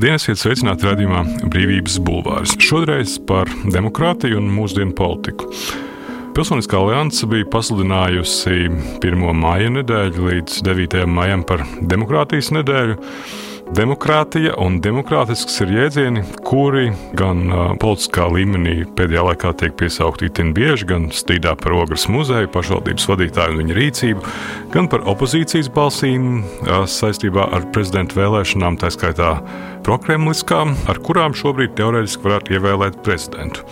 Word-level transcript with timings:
Labdien, 0.00 0.16
esiet 0.16 0.38
sveicināti 0.40 0.86
redzējumā 0.86 1.18
Brīvības 1.52 1.98
bulvārs. 2.00 2.54
Šoreiz 2.64 3.18
par 3.28 3.50
demokrātiju 3.68 4.38
un 4.40 4.46
mūsdienu 4.48 4.94
politiku. 4.96 5.50
Pilsoniskā 6.32 6.78
alianse 6.80 7.28
bija 7.28 7.44
pasludinājusi 7.52 8.70
1. 8.96 9.26
maija 9.36 9.74
nedēļu 9.74 10.24
līdz 10.24 10.62
9. 10.64 11.04
maijam 11.04 11.44
par 11.44 11.66
demokrātijas 11.92 12.48
nedēļu. 12.56 12.96
Demokrātija 13.70 14.56
un 14.58 14.80
demokrātisks 14.82 15.60
ir 15.62 15.70
jēdzieni, 15.70 16.24
kuri 16.42 16.88
gan 17.14 17.44
uh, 17.46 17.60
politiskā 17.78 18.24
līmenī 18.34 18.80
pēdējā 18.98 19.22
laikā 19.28 19.52
tiek 19.60 19.76
piesaukti 19.78 20.26
itin 20.26 20.50
bieži, 20.56 20.88
gan 20.90 21.06
strīdā 21.14 21.52
par 21.60 21.76
ogres 21.78 22.08
muzeju, 22.10 22.50
pašvaldības 22.50 23.06
vadītāju 23.12 23.54
un 23.54 23.62
viņa 23.62 23.76
rīcību, 23.78 24.32
gan 24.74 24.90
par 24.90 25.06
opozīcijas 25.12 25.70
balsīm 25.76 26.26
uh, 26.40 26.82
saistībā 26.90 27.46
ar 27.54 27.68
prezidenta 27.70 28.18
vēlēšanām, 28.18 28.80
tā 28.82 28.90
skaitā 28.90 29.36
prokremliskām, 29.86 30.74
ar 30.90 30.98
kurām 31.06 31.38
šobrīd 31.38 31.78
teorētiski 31.78 32.26
varētu 32.26 32.58
ievēlēt 32.58 32.98
prezidentu. 33.06 33.62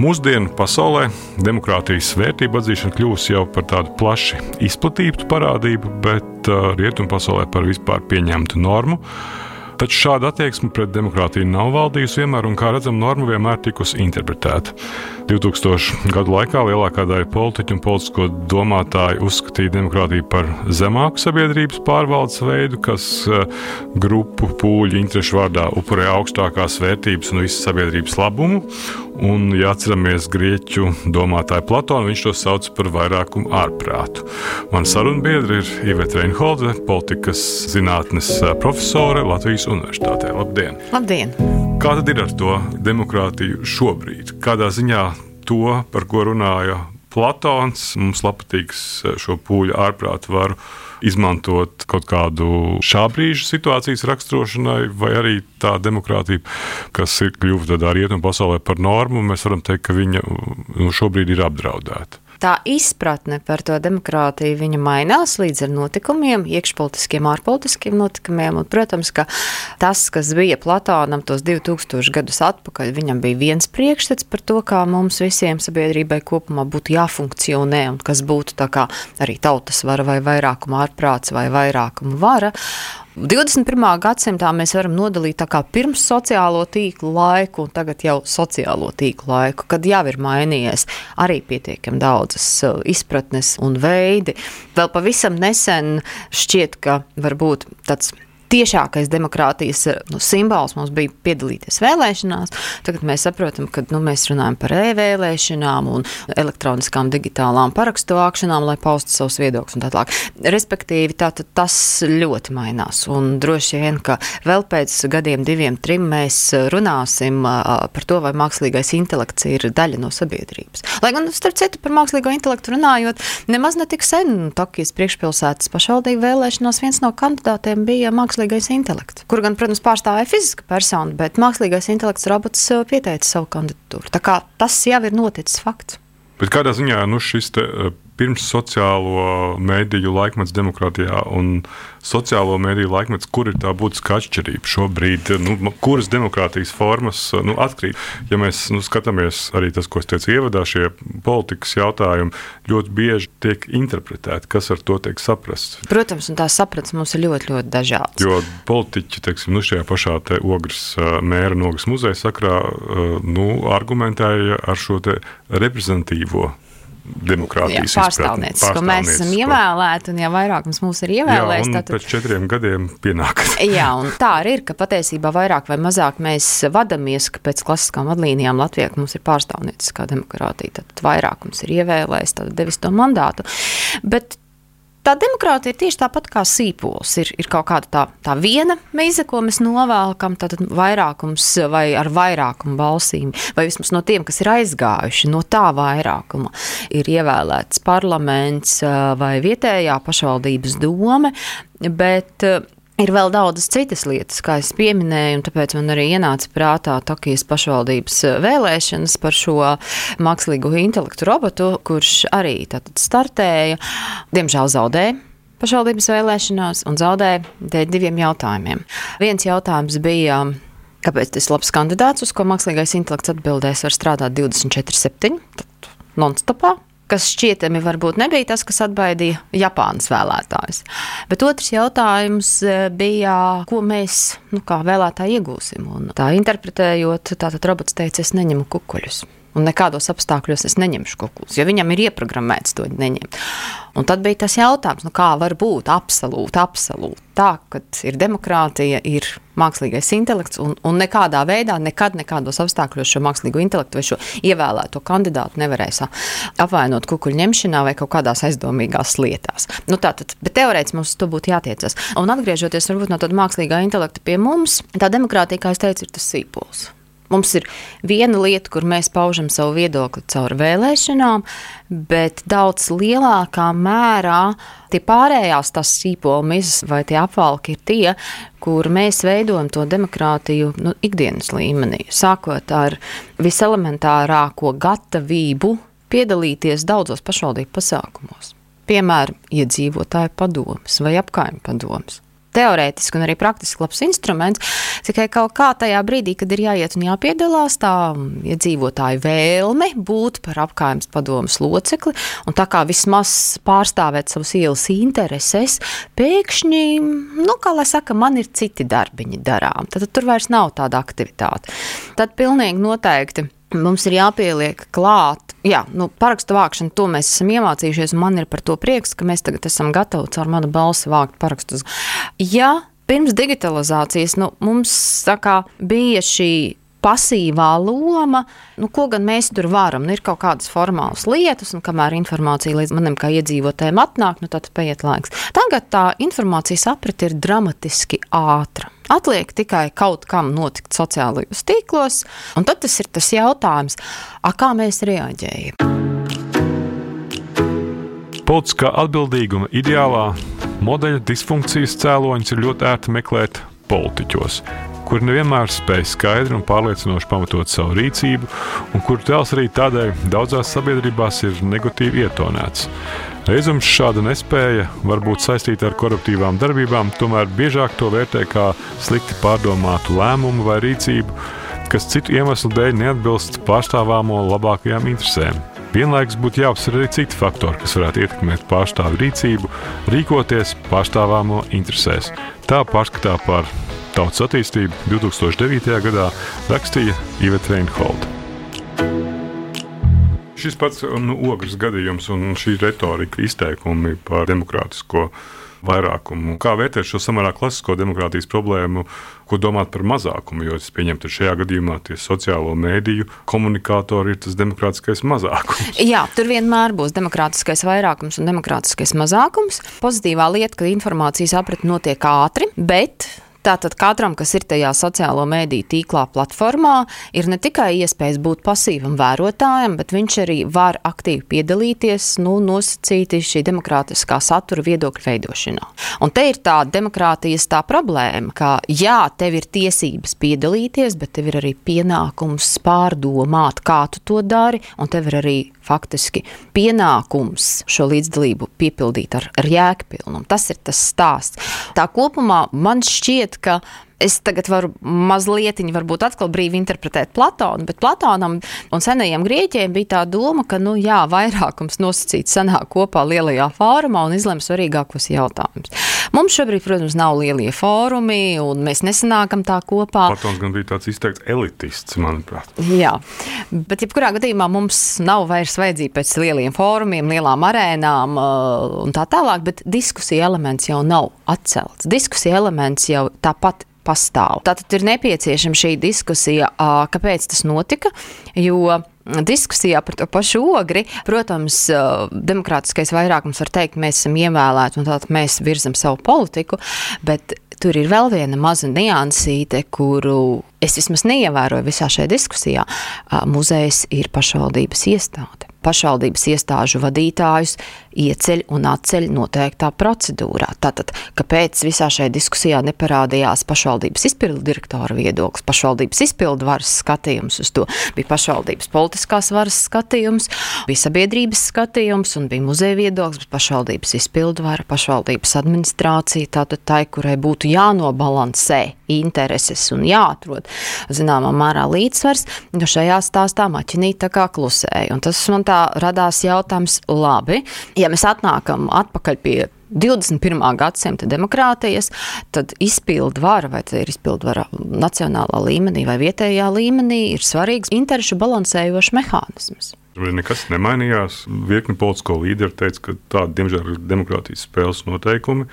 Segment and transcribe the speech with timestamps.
[0.00, 1.10] Mūsdienu pasaulē
[1.44, 7.68] demokrātijas vērtību atzīšana kļūst jau par tādu plaši izplatītu parādību, bet uh, rietumu pasaulē par
[7.68, 8.96] vispār pieņemtu normu.
[9.82, 14.72] Taču šāda attieksme pret demokrātiju nav valdījusi vienmēr, un, kā redzam, norma vienmēr tikusi interpretēta.
[15.26, 22.40] 2000 gadu laikā lielākā daļa politiķu un politisko domātāju uzskatīja demokrātiju par zemāku sabiedrības pārvaldes
[22.46, 23.44] veidu, kas uh,
[23.98, 28.62] grupu pūļu interešu vārdā upurē augstākās vērtības un visas sabiedrības labumu.
[29.20, 34.24] Un, ja atceramies grieķu domātāju Platonu, viņš to sauc par vairākumu ārprātu.
[34.72, 40.32] Mana sarunbiedra ir Iveta Reinholze, politikas zinātnes uh, profesore Latvijas Universitātē.
[40.36, 40.80] Labdien!
[40.94, 41.36] Labdien!
[41.82, 44.36] Kā tad ir ar to demokrātiju šobrīd?
[44.42, 45.04] Kādā ziņā
[45.48, 46.80] to, par ko runāja
[47.12, 48.80] Platons, mums patīks
[49.20, 50.56] šo pūļu ārprātu varu
[51.02, 56.42] izmantot kaut kādu šā brīža situācijas raksturošanai, vai arī tā demokrātija,
[56.96, 61.34] kas ir kļuvusi tādā rietumu pasaulē par normu, mēs varam teikt, ka viņa nu, šobrīd
[61.34, 68.58] ir apdraudēta tā izpratne par to demokrātiju viņa mainās līdz ar notikumiem, iekšpolitiskiem, ārpolitiskiem notikumiem.
[68.60, 69.26] Un, protams, ka
[69.82, 74.82] tas, kas bija Platonam tos 2000 gadus atpakaļ, viņam bija viens priekšstats par to, kā
[74.90, 78.58] mums visiem sabiedrībai kopumā būtu jāfunkcionē un kas būtu
[79.22, 82.52] arī tautas vara vai vairākuma ārprāts vai vairākuma vara.
[83.12, 83.76] 21.
[84.00, 89.28] gadsimtā mēs varam nodalīt tā kā pirms sociālo tīklu laiku un tagad jau sociālo tīklu
[89.28, 90.86] laiku, kad jau ir mainījies
[91.20, 94.32] arī pietiekami daudzas uh, izpratnes un veidi.
[94.78, 95.98] Vēl pavisam nesen
[96.32, 98.14] šķiet, ka varbūt tāds
[98.52, 102.52] tiešākais demokrātijas nu, simbols mums bija piedalīties vēlēšanās.
[102.86, 106.04] Tagad mēs saprotam, ka nu, mēs runājam par e-vēlēšanām un
[106.36, 110.12] elektroniskām digitālām parakstu vākšanām, lai paustu savus viedokļus un tā tālāk.
[110.52, 111.76] Respektīvi, tā, tas
[112.08, 113.04] ļoti mainās.
[113.12, 116.40] Un droši vien, ka vēl pēc gadiem, diviem, trim mēs
[116.72, 120.84] runāsim par to, vai mākslīgais intelekts ir daļa no sabiedrības.
[121.04, 126.22] Lai gan, starp citu, par mākslīgo intelektu runājot, nemaz ne tik sen Tokijas priekšpilsētas pašvaldību
[126.26, 131.38] vēlēšanās viens no kandidātiem bija mākslīgais mākslīgais intelekts, kur gan, protams, pārstāvēja fiziska persona, bet
[131.38, 134.10] mākslīgais intelekts robots uh, pieteica savu kandidatūru.
[134.10, 136.00] Tā kā tas jau ir noticis fakts.
[136.40, 141.62] Bet kādā ziņā nu, šis te, uh, pirms sociālo mediju laikmets demokrātijā un
[142.02, 147.98] sociālo mediju laikmets, kur ir tā būtiskā atšķirība šobrīd, nu, kuras demokrātijas formas nu, atkrīt.
[148.30, 150.90] Ja mēs nu, skatāmies arī tas, ko es teicu ievadā, šie
[151.24, 152.34] politikas jautājumi
[152.70, 155.78] ļoti bieži tiek interpretēti, kas ar to tiek saprasts.
[155.90, 158.22] Protams, un tās saprats mums ir ļoti, ļoti dažādas.
[158.22, 160.82] Jo politiķi, teiksim, nu, šajā pašā te ogres
[161.22, 162.58] mēra un ogres muzeja sakrā
[163.22, 166.50] nu, argumentēja ar šo reprezentatīvo
[167.02, 171.70] demokrātijas pārstāvnieces, ko mēs esam ievēlēti, un jau vairākums mūs ir ievēlējis.
[171.70, 171.94] Jā, tātad...
[171.96, 173.56] pēc četriem gadiem pienākas.
[173.78, 178.10] jā, un tā arī ir, ka patiesībā vairāk vai mazāk mēs vadamies, ka pēc klasiskām
[178.12, 183.46] vadlīnijām Latvijā mums ir pārstāvnieciskā demokrātija, tad vairākums ir ievēlējis, tad devis to mandātu.
[184.06, 184.38] Bet
[185.02, 187.16] Tā demokrātija ir tieši tāpat kā sīpols.
[187.18, 192.10] Ir, ir kaut kāda tā, tā viena meize, ko mēs novēlkam, tad vairākums vai ar
[192.14, 196.52] vairākumu balsīm, vai vismaz no tiem, kas ir aizgājuši no tā vairākuma,
[196.94, 198.78] ir ievēlēts parlaments
[199.18, 201.32] vai vietējā pašvaldības doma.
[201.82, 202.46] Bet
[203.00, 207.46] Ir vēl daudzas citas lietas, kā es pieminēju, un tāpēc man arī ienāca prātā Tokijas
[207.48, 209.56] pašvaldības eh, vēlēšanas par šo
[210.22, 213.80] mākslīgo intelektu robotu, kurš arī startēja.
[214.36, 215.16] Diemžēl zaudēja
[215.62, 217.42] pašvaldības vēlēšanās un zaudēja
[217.72, 218.84] dēļ diviem jautājumiem.
[219.22, 220.44] Viens jautājums bija.
[221.02, 225.40] Kāpēc tas labs kandidāts, uz ko mākslīgais intelekts atbildēs, var strādāt 24-7,
[226.14, 226.76] non-stopā?
[227.12, 230.82] Kas šķietami varbūt nebija tas, kas atbaidīja Japānas vēlētājus.
[231.28, 233.36] Bet otrs jautājums e, bija,
[233.68, 234.22] ko mēs
[234.54, 235.86] nu, kā vēlētāji iegūsim.
[235.92, 239.24] Un tā interpretējot, tātad robots teica, es neņemu kukuļus.
[239.52, 243.36] Un nekādos apstākļos es neņemšu kukurūzu, jo viņam ir ieprogrammēts to neņemt.
[243.98, 249.00] Un tad bija tas jautājums, nu kā var būt absolūti, absolūti tā, ka ir demokrātija,
[249.04, 249.26] ir
[249.60, 255.02] mākslīgais intelekts, un, un nekādā veidā, nekad, nekādos apstākļos šo mākslīgo intelektu vai šo ievēlēto
[255.04, 256.00] kandidātu nevarēs
[256.62, 259.68] apvainot kukuļu ņemšanā vai kaut kādās aizdomīgās lietās.
[259.92, 261.98] Nu, tātad, bet teorētiski mums to būtu jātiecas.
[262.20, 266.16] Un atgriežoties varbūt no tāda mākslīgā intelekta pie mums, tā demokrātija, kā es teicu, ir
[266.16, 266.88] tas sīpols.
[267.32, 267.66] Mums ir
[268.06, 271.44] viena lieta, kur mēs paužam savu viedokli caur vēlēšanām,
[272.10, 274.40] bet daudz lielākā mērā
[274.92, 278.14] tie pārējās tās sīpola mizas vai tie apvalki ir tie,
[278.62, 282.04] kur mēs veidojam to demokrātiju nu, ikdienas līmenī.
[282.12, 282.98] Sākot ar
[283.42, 285.76] viselementārāko gatavību
[286.12, 288.52] piedalīties daudzos pašvaldību pasākumos.
[288.86, 292.21] Piemēram, iedzīvotāju padomus vai apkaimju padomus
[292.54, 294.74] teorētiski un arī praktiski labs instruments.
[295.06, 297.94] Tikai kaut kā tajā brīdī, kad ir jāiet un jāpiedalās, tā
[298.52, 302.14] iedzīvotāju ja vēlme būt par apgājumas padomus locekli
[302.46, 305.78] un tā kā vismaz pārstāvēt savus ielas intereses,
[306.18, 306.84] pēkšņi,
[307.42, 309.88] nu, kā lai saka, man ir citi darbiņi darām.
[309.88, 311.72] Tad, tad tur vairs nav tāda aktivitāte.
[312.18, 315.54] Tad pilnīgi noteikti mums ir jāpieliek klāt.
[315.66, 319.26] Jā, nu, parakstu vākšanu, to mēs esam iemācījušies, un man ir par to prieks, ka
[319.28, 321.86] mēs tagad esam gatavi caur manu balsi vākt parakstus.
[322.42, 322.80] Ja
[323.10, 324.92] pirms digitalizācijas nu, mums
[325.42, 326.52] kā, bija šī
[327.02, 328.44] pasīvā loma,
[328.80, 330.06] nu, ko gan mēs tur varam.
[330.06, 334.50] Nu, ir kaut kādas formālas lietas, un kamēr informācija līdz manim kā iedzīvotājiem atnāk, nu,
[334.52, 335.34] tad paiet laiks.
[335.56, 338.90] Tagad tā informācijas aprite ir dramatiski ātra.
[339.12, 342.22] Atliek tikai kaut kam notikt sociālajos tīklos,
[342.56, 343.98] un tad tas ir tas jautājums,
[344.56, 345.90] kā mēs reaģējam.
[348.46, 350.30] Politiskā atbildīguma ideālā
[350.84, 353.62] modeļa disfunkcijas cēloņus ir ļoti ērti meklēt
[353.92, 354.62] politiķos
[355.12, 358.46] kuri nevienmēr spēj skaidri un pārliecinoši pamatot savu rīcību,
[358.96, 362.86] un kuru tēls arī tādēļ daudzās sabiedrībās ir negatīvi ietonēts.
[363.44, 368.70] Reizēm šāda nespēja var būt saistīta ar koruptīvām darbībām, tomēr biežāk to vērtē kā
[369.04, 371.36] slikti pārdomātu lēmumu vai rīcību,
[371.92, 375.60] kas citu iemeslu dēļ neatbilst pārstāvāmo labākajām interesēm.
[375.92, 379.68] Vienlaikus būtu jāapsver arī citi faktori, kas varētu ietekmēt pārstāvu rīcību,
[380.14, 382.32] rīkoties pārstāvāmo interesēs.
[382.64, 383.68] Tā pārskatā par
[384.12, 385.94] Tautas attīstību 2009.
[386.04, 386.26] gadā
[386.68, 388.28] rakstīja Iveta Reinholda.
[390.60, 395.30] Šis pats nu, ogres gadījums un šī retorika, izteikumi par demokrātisko
[395.88, 396.58] vairākumu.
[396.60, 399.06] Kā vērtēt šo samērā klasisko demokrātijas problēmu,
[399.48, 400.66] ko domāt par mazākumu?
[400.68, 406.02] Jo es pieņemu, ka šajā gadījumā tie sociālo mēdīju komunikātori ir tas demokrātiskais mazākums.
[406.12, 409.80] Jā, tur vienmēr būs demokrātiskais vairākums un demokrātiskais mazākums.
[410.04, 413.30] Pozitīvā lieta, ka informācijas aprite notiek ātri, bet
[413.62, 419.14] Tātad katram, kas ir tajā sociālo mediju tīklā platformā, ir ne tikai iespējas būt pasīvam
[419.20, 425.86] vērotājam, bet viņš arī var aktīvi piedalīties nu, nosacīti šī demokrātiskā satura viedokļu veidošanā.
[426.26, 431.52] Un te ir tā demokrātijas tā problēma, ka jā, tev ir tiesības piedalīties, bet tev
[431.52, 436.44] ir arī pienākums pārdomāt, kā tu to dari, un tev ir arī faktiski
[436.74, 440.46] pienākums šo līdzdalību piepildīt ar, ar jēgpilnumu.
[440.50, 441.58] Tas ir tas stāsts.
[441.96, 443.80] Tā kopumā man šķiet, ka
[444.22, 448.60] es tagad varu mazliet, varbūt atkal brīvi interpretēt Platonu, bet Platonam
[448.92, 454.26] un senajiem grieķiem bija tā doma, ka, nu, jā, vairākums nosacīts sanāk kopā lielajā fórumā
[454.28, 455.90] un izlem svarīgākos jautājumus.
[456.36, 460.28] Mums šobrīd, protams, nav lielie fórumi, un mēs nesanākam tā kopā.
[460.32, 462.70] Platons gan bija tāds izteikts elitists, manuprāt.
[462.92, 463.16] Jā,
[463.70, 469.26] bet jebkurā gadījumā mums nav vairs vajadzība pēc lieliem fórumiem, lielām arēnām uh, un tā
[469.30, 472.08] tālāk, bet diskusija elements jau nav atcelts.
[472.10, 474.62] Diskusija elements jau tāpat pastāv.
[474.66, 476.70] Tātad ir nepieciešama šī diskusija,
[477.12, 478.10] kāpēc tas notika,
[478.58, 481.84] jo diskusijā par to pašu ogri, protams,
[482.32, 486.80] demokrātiskais vairākums var teikt, mēs esam ievēlēti un tātad mēs virzam savu politiku,
[487.26, 492.86] bet tur ir vēl viena maza niansīte, kuru es vismaz neievēroju visā šajā diskusijā.
[493.50, 497.76] Muzejs ir pašvaldības iestāde pašvaldības iestāžu vadītājus
[498.12, 500.68] ieceļ un atceļ noteiktā procedūrā.
[500.82, 507.72] Tātad, kāpēc visā šajā diskusijā neparādījās pašvaldības izpildu direktora viedoklis, pašvaldības izpildu varas skatījums uz
[507.74, 507.86] to,
[508.16, 510.50] bija pašvaldības politiskās varas skatījums,
[510.88, 517.04] bija sabiedrības skatījums un bija muzeja viedoklis, bet pašvaldības izpildu vara, pašvaldības administrācija, tātad tai,
[517.10, 520.68] kurai būtu jānobalansē intereses un jāatrod
[521.12, 522.46] zināmā mērā līdzsvars,
[522.78, 525.12] jo šajā stāstā maķinīt tā kā klusēja.
[525.14, 525.71] Un tas man tā
[526.02, 527.62] radās jautājums, labi,
[527.98, 529.56] ja mēs atnākam atpakaļ pie
[529.92, 530.60] 21.
[530.80, 532.10] gadsimta demokrātijas,
[532.54, 537.92] tad izpildu vara, vai tā ir izpildu vara nacionālā līmenī vai vietējā līmenī, ir svarīgs
[537.92, 539.92] interešu balansējošs mehānisms.
[540.12, 541.44] Nekas nemainījās.
[541.68, 545.68] Virkni politisko līderu teica, ka tāda, diemžēl, ir demokrātijas spēles noteikumi.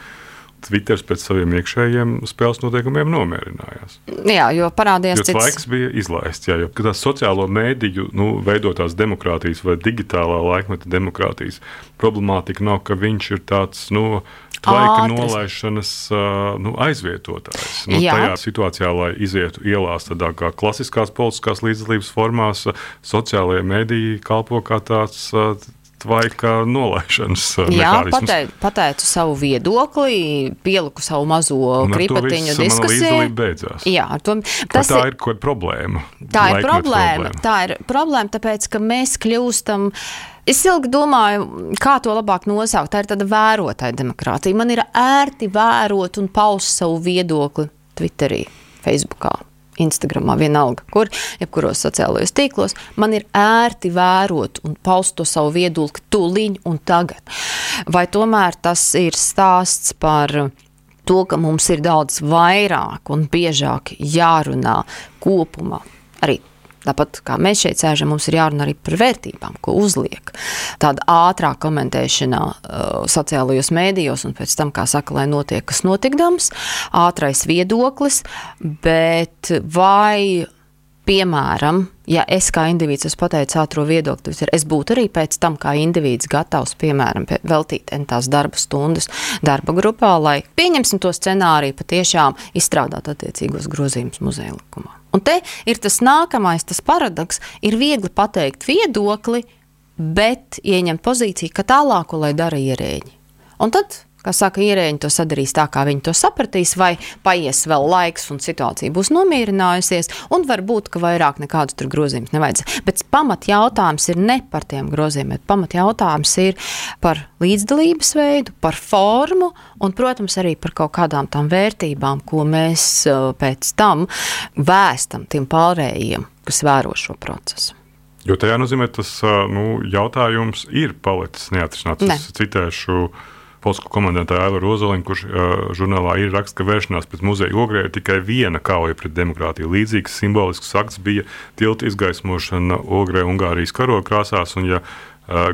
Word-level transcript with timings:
Twitter 0.65 0.99
pēc 1.09 1.23
saviem 1.23 1.53
iekšējiem 1.59 2.15
spēles 2.29 2.61
noteikumiem 2.63 3.09
nomierinājās. 3.13 3.99
Jā, 4.27 4.49
jo 4.55 4.69
parādījās 4.75 5.23
tas 5.23 5.37
laiks, 5.37 5.67
bija 5.71 5.91
izlaists. 6.01 6.49
Jā, 6.49 6.59
jo 6.61 6.69
tās 6.73 7.01
sociālo 7.05 7.47
mēdīju 7.51 8.09
nu, 8.17 8.31
veidotās 8.45 8.97
demokrātijas 8.99 9.63
vai 9.65 9.77
digitālā 9.79 10.41
laikmeta 10.45 10.91
demokrātijas 10.91 11.61
problemātika 12.01 12.65
nav, 12.67 12.83
ka 12.87 12.99
viņš 12.99 13.33
ir 13.37 13.43
tāds. 13.49 13.89
Nu, 13.95 14.21
Laika 14.67 15.05
nolaišanas 15.07 15.89
nu, 16.59 16.73
aizvietotājs. 16.83 17.85
Nu, 17.87 18.01
Jā. 18.03 18.17
tajā 18.17 18.33
situācijā, 18.41 18.89
lai 18.91 19.09
izietu 19.15 19.63
ielās 19.63 20.09
tādā 20.09 20.33
kā 20.35 20.51
klasiskās 20.51 21.13
politiskās 21.15 21.63
līdzdalības 21.63 22.09
formās, 22.11 22.65
sociālajie 23.07 23.63
mediji 23.63 24.19
kalpo 24.25 24.59
kā 24.65 24.81
tāds 24.83 25.29
tvaika 25.99 26.53
nolaišanas 26.69 27.45
uh, 27.59 27.71
Jā, 27.73 27.91
pateicu, 28.11 28.53
pateicu 28.61 29.07
savu 29.07 29.35
viedokli, 29.39 30.53
pieliku 30.65 31.03
savu 31.03 31.27
mazo 31.29 31.57
kripatiņu 31.91 32.55
diskusiju. 32.59 33.21
Jā, 33.89 34.07
to, 34.23 34.39
tas 34.71 34.91
tā 34.91 35.05
ir, 35.11 35.17
ir 35.17 35.39
problēma. 35.41 36.03
Tā 36.31 36.45
ir 36.55 36.65
problēma, 36.65 37.29
problēma. 37.29 37.43
Tā 37.45 37.55
ir 37.67 37.75
problēma, 37.89 38.33
tāpēc, 38.35 38.69
ka 38.71 38.83
mēs 38.83 39.17
kļūstam. 39.21 39.89
Es 40.49 40.63
ilgi 40.65 40.89
domāju, 40.91 41.75
kā 41.81 41.99
to 42.03 42.15
labāk 42.15 42.47
nosaukt. 42.49 42.93
Tā 42.93 43.03
ir 43.03 43.11
tāda 43.11 43.27
vērotāja 43.29 43.97
demokrātija. 43.99 44.57
Man 44.57 44.73
ir 44.73 44.81
ērti 44.87 45.51
vērot 45.53 46.21
un 46.23 46.31
paust 46.33 46.79
savu 46.79 46.97
viedokli 47.05 47.69
Twitterī, 47.99 48.45
Facebookā. 48.85 49.35
Instagram, 49.79 50.31
vienalga, 50.39 50.86
kur, 50.93 51.12
jebkuros 51.41 51.83
sociālajos 51.86 52.36
tīklos, 52.36 52.75
man 53.00 53.15
ir 53.17 53.27
ērti 53.36 53.91
vērot 53.95 54.63
un 54.67 54.75
paust 54.83 55.17
to 55.19 55.27
savu 55.27 55.53
viedokli 55.55 56.05
tūlīt 56.12 56.59
un 56.69 56.79
tagad. 56.86 57.24
Vai 57.91 58.05
tomēr 58.12 58.59
tas 58.62 58.83
ir 59.00 59.17
stāsts 59.17 59.95
par 59.98 60.33
to, 61.05 61.24
ka 61.25 61.39
mums 61.41 61.69
ir 61.74 61.81
daudz 61.86 62.21
vairāk 62.21 63.09
un 63.13 63.25
biežāk 63.31 63.95
jārunā 63.98 64.81
kopumā 65.24 65.81
arī 66.21 66.39
Tāpat 66.86 67.21
kā 67.27 67.36
mēs 67.41 67.63
šeit 67.65 67.81
sēžam, 67.81 68.13
mums 68.13 68.29
ir 68.29 68.39
jārunā 68.39 68.65
arī 68.65 68.75
par 68.77 68.95
vērtībām, 69.01 69.57
ko 69.63 69.75
uzliek. 69.79 70.33
Tāda 70.81 71.03
ātrā 71.12 71.53
komentēšana 71.59 72.43
uh, 72.45 72.53
sociālajos 73.12 73.74
mēdījos, 73.75 74.27
un 74.29 74.38
pēc 74.38 74.55
tam, 74.59 74.71
kā 74.75 74.88
saka, 74.89 75.17
lai 75.17 75.27
notiek 75.31 75.65
kas 75.69 75.83
notikdams, 75.88 76.51
ātrais 76.95 77.43
viedoklis, 77.50 78.24
bet 78.83 79.51
vai 79.75 80.48
piemēram, 81.09 81.83
ja 82.09 82.24
es 82.29 82.50
kā 82.53 82.67
indivīds 82.69 83.07
esmu 83.09 83.24
pateicis 83.24 83.57
ātrā 83.62 83.86
viedokli, 83.88 84.36
tad 84.38 84.53
es 84.53 84.65
būtu 84.69 84.95
arī 84.95 85.07
pēc 85.13 85.39
tam, 85.41 85.57
kā 85.62 85.74
indivīds, 85.81 86.29
gatavs, 86.29 86.75
piemēram, 86.81 87.25
veltīt 87.50 87.93
tās 88.09 88.29
darba 88.29 88.59
stundas 88.62 89.09
darba 89.45 89.74
grupā, 89.77 90.15
lai 90.21 90.38
pieņemsim 90.59 91.01
to 91.01 91.13
scenāriju, 91.15 91.77
patiešām 91.81 92.38
izstrādāt 92.59 93.09
attiecīgos 93.15 93.69
grozījumus 93.71 94.21
muzeja 94.25 94.55
likumā. 94.55 94.98
Un 95.15 95.23
te 95.25 95.39
ir 95.69 95.79
tas 95.81 95.99
nākamais, 96.05 96.65
tas 96.67 96.81
paradoks, 96.85 97.41
ir 97.65 97.79
viegli 97.79 98.11
pateikt 98.13 98.67
viedokli, 98.69 99.43
bet 99.97 100.61
ieņemt 100.63 101.03
pozīciju, 101.03 101.53
ka 101.53 101.65
tālāko 101.67 102.21
lai 102.21 102.33
dara 102.37 102.59
ierēģi. 102.59 103.15
Un 103.59 103.73
tad 103.75 104.03
Kā 104.19 104.33
saka, 104.35 104.59
ierēģi 104.59 104.99
to 104.99 105.09
sadarīs 105.13 105.53
tā, 105.55 105.63
kā 105.71 105.85
viņi 105.88 106.03
to 106.03 106.13
sapratīs, 106.17 106.73
vai 106.79 106.91
paies 107.23 107.61
vēl 107.69 107.85
laiks, 107.88 108.27
un 108.33 108.41
situācija 108.43 108.91
būs 108.95 109.13
nomierinājusies, 109.15 110.11
un 110.35 110.43
varbūt, 110.49 110.89
ka 110.91 110.99
vairāk 111.03 111.39
nekādus 111.39 111.77
tur 111.79 111.88
grozījumus 111.91 112.33
nevajadzēs. 112.35 112.81
Bet 112.88 113.05
pamat 113.13 113.47
jautājums 113.47 114.09
ir 114.11 114.19
ne 114.19 114.41
par 114.51 114.67
tiem 114.67 114.91
grozījumiem, 114.91 115.39
pamat 115.47 115.77
jautājums 115.79 116.35
ir 116.43 116.59
par 116.99 117.23
līdzdalības 117.39 118.11
veidu, 118.19 118.57
par 118.59 118.75
formu, 118.75 119.53
un, 119.79 119.95
protams, 119.95 120.35
arī 120.43 120.57
par 120.59 120.75
kaut 120.75 120.97
kādām 120.99 121.31
tām 121.31 121.47
vērtībām, 121.51 122.25
ko 122.27 122.43
mēs 122.43 122.85
pēc 123.39 123.73
tam 123.79 124.07
vēstam 124.59 125.29
tiem 125.31 125.47
pārējiem, 125.47 126.27
kas 126.43 126.63
vēro 126.67 126.91
šo 126.99 127.15
procesu. 127.19 127.79
Jo 128.27 128.35
tajā 128.35 128.59
nozīmē, 128.59 128.89
tas 128.91 129.15
nu, 129.23 129.79
jautājums 129.88 130.65
ir 130.75 130.91
palicis 131.01 131.53
neatrisināts. 131.55 132.03
Ne. 132.03 132.17
Es 132.19 132.27
citēšu 132.35 133.07
Polsku 133.59 133.91
komandantāju 133.91 134.39
Aivaru 134.45 134.71
Ozoliņu, 134.71 135.03
kurš 135.03 135.23
žurnālā 135.75 136.15
ir 136.23 136.31
raksts, 136.31 136.55
ka 136.55 136.63
vēršanās 136.67 137.09
pret 137.11 137.23
muzeja 137.27 137.55
ogrē 137.59 137.85
ir 137.85 137.91
tikai 137.91 138.21
viena 138.23 138.61
kauja 138.63 138.95
pret 138.95 139.11
demokrātiju. 139.17 139.71
Līdzīgs 139.73 140.15
simbolisks 140.21 140.71
akts 140.79 141.01
bija 141.03 141.25
tilta 141.59 141.89
izgaismošana 141.89 142.79
ogrē 142.87 143.25
Ungārijas 143.27 143.75
karoga 143.75 144.07
krāsās, 144.07 144.55
un 144.55 144.69
ja 144.69 144.83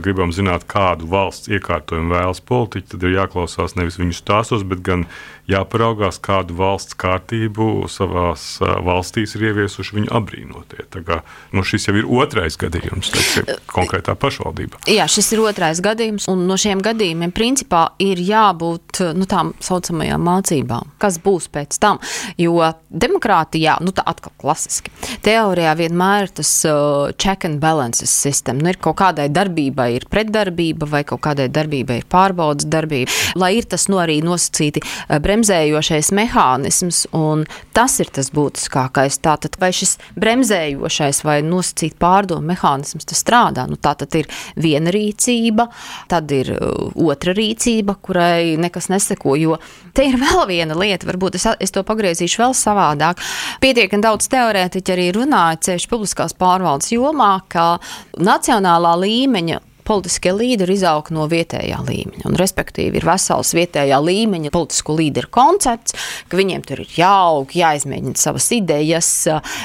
gribam 0.03 0.31
zināt, 0.35 0.65
kādu 0.69 1.07
valsts 1.11 1.49
iekārtojumu 1.51 2.15
vēlas 2.15 2.41
politiķi, 2.45 2.93
tad 2.93 3.03
ir 3.03 3.17
jāklausās 3.17 3.75
nevis 3.75 3.99
viņu 3.99 4.15
stāstos, 4.15 4.63
bet 4.67 4.83
gan 4.85 5.05
jāparaugās, 5.49 6.17
kādu 6.23 6.55
valsts 6.57 6.95
kārtību 6.97 7.85
savās 7.91 8.57
valstīs 8.61 9.35
ir 9.37 9.49
ieviesuši 9.51 9.97
viņu 9.99 10.11
apbrīnotie. 10.17 10.85
Kā, 11.05 11.19
nu, 11.53 11.61
šis 11.67 11.89
jau 11.89 11.95
ir 11.99 12.07
otrais 12.09 12.57
gadījums, 12.57 13.11
teiksim, 13.13 13.51
konkrētā 13.69 14.15
pašvaldībā. 14.17 14.81
Jā, 14.89 15.05
šis 15.11 15.33
ir 15.35 15.43
otrais 15.45 15.81
gadījums, 15.85 16.25
un 16.31 16.47
no 16.49 16.57
šiem 16.61 16.81
gadījumiem 16.85 17.33
principā 17.35 17.87
ir 18.01 18.21
jābūt 18.25 19.03
nu, 19.17 19.27
tām 19.29 19.53
saucamajām 19.63 20.23
mācībām, 20.25 20.95
kas 21.01 21.19
būs 21.21 21.49
pēc 21.53 21.77
tam. 21.83 22.01
Jo 22.41 22.71
demokrātijā, 22.89 23.77
nu 23.85 23.93
tā 23.93 24.05
atkal 24.07 24.33
klasiski, 24.41 24.93
teorijā 25.25 25.75
vienmēr 25.77 26.25
ir 26.25 26.33
tas 26.41 26.55
uh, 26.69 27.11
check 27.21 27.45
and 27.45 27.61
balances 27.61 28.13
sistēma. 28.23 28.63
Nu, 28.63 28.71
ir 28.73 28.81
kaut 28.81 28.97
kādai 29.03 29.27
darbībai 29.33 29.64
ir 29.95 30.05
pretdarbība 30.11 30.87
vai 30.89 31.03
kaut 31.07 31.23
kādai 31.25 31.47
darbībai 31.53 31.99
ir 32.01 32.07
pārbaudas 32.11 32.67
darbība, 32.69 33.11
lai 33.39 33.55
ir 33.59 33.67
tas 33.69 33.87
nu, 33.91 33.99
arī 34.01 34.19
nosacīti 34.25 34.83
uh, 34.83 35.17
bremzējošais 35.23 36.11
mehānisms, 36.15 37.05
un 37.15 37.45
tas 37.75 37.97
ir 38.03 38.11
tas 38.15 38.31
būtiskākais. 38.35 39.19
Tātad, 39.25 39.57
vai 39.61 39.71
šis 39.75 39.97
bremzējošais 40.19 41.23
vai 41.25 41.39
nosacīt 41.45 41.97
pārdomu 42.01 42.51
mehānisms 42.53 43.07
strādā? 43.15 43.67
Nu, 43.69 43.79
tā 43.79 43.95
tad 43.99 44.15
ir 44.19 44.29
viena 44.59 44.93
rīcība, 44.93 45.69
tad 46.11 46.31
ir 46.35 46.53
uh, 46.55 46.91
otra 47.07 47.35
rīcība, 47.35 47.97
kurai 48.01 48.55
nekas 48.61 48.89
neseko. 48.93 49.35
Jo 49.39 49.59
te 49.95 50.05
ir 50.09 50.19
vēl 50.19 50.45
viena 50.49 50.77
lieta, 50.77 51.07
varbūt 51.09 51.39
es, 51.39 51.47
es 51.63 51.73
to 51.75 51.83
pagriezīšu 51.87 52.41
vēl 52.43 52.55
savādāk. 52.57 53.21
Pietiekami 53.63 54.03
daudz 54.03 54.29
teorētiķi 54.31 54.95
arī 54.95 55.07
runāja 55.15 55.61
ceļš 55.69 55.87
publiskās 55.91 56.35
pārvaldes 56.37 56.91
jomā, 56.93 57.37
ka 57.51 57.77
nacionālā 58.19 58.95
līmeņa 59.01 59.54
politiskie 59.85 60.33
līderi 60.35 60.75
izaug 60.77 61.09
no 61.15 61.27
vietējā 61.31 61.79
līmeņa. 61.85 62.25
Un, 62.29 62.37
respektīvi, 62.39 62.99
ir 62.99 63.07
vesels 63.07 63.53
vietējā 63.57 63.99
līmeņa 64.01 64.53
politisko 64.55 64.97
līderu 64.97 65.31
koncepts, 65.33 65.95
ka 66.29 66.39
viņiem 66.39 66.65
tur 66.67 66.83
ir 66.83 66.97
jāaug, 66.97 67.53
jāizmēģina 67.55 68.19
savas 68.19 68.49
idejas, 68.55 69.11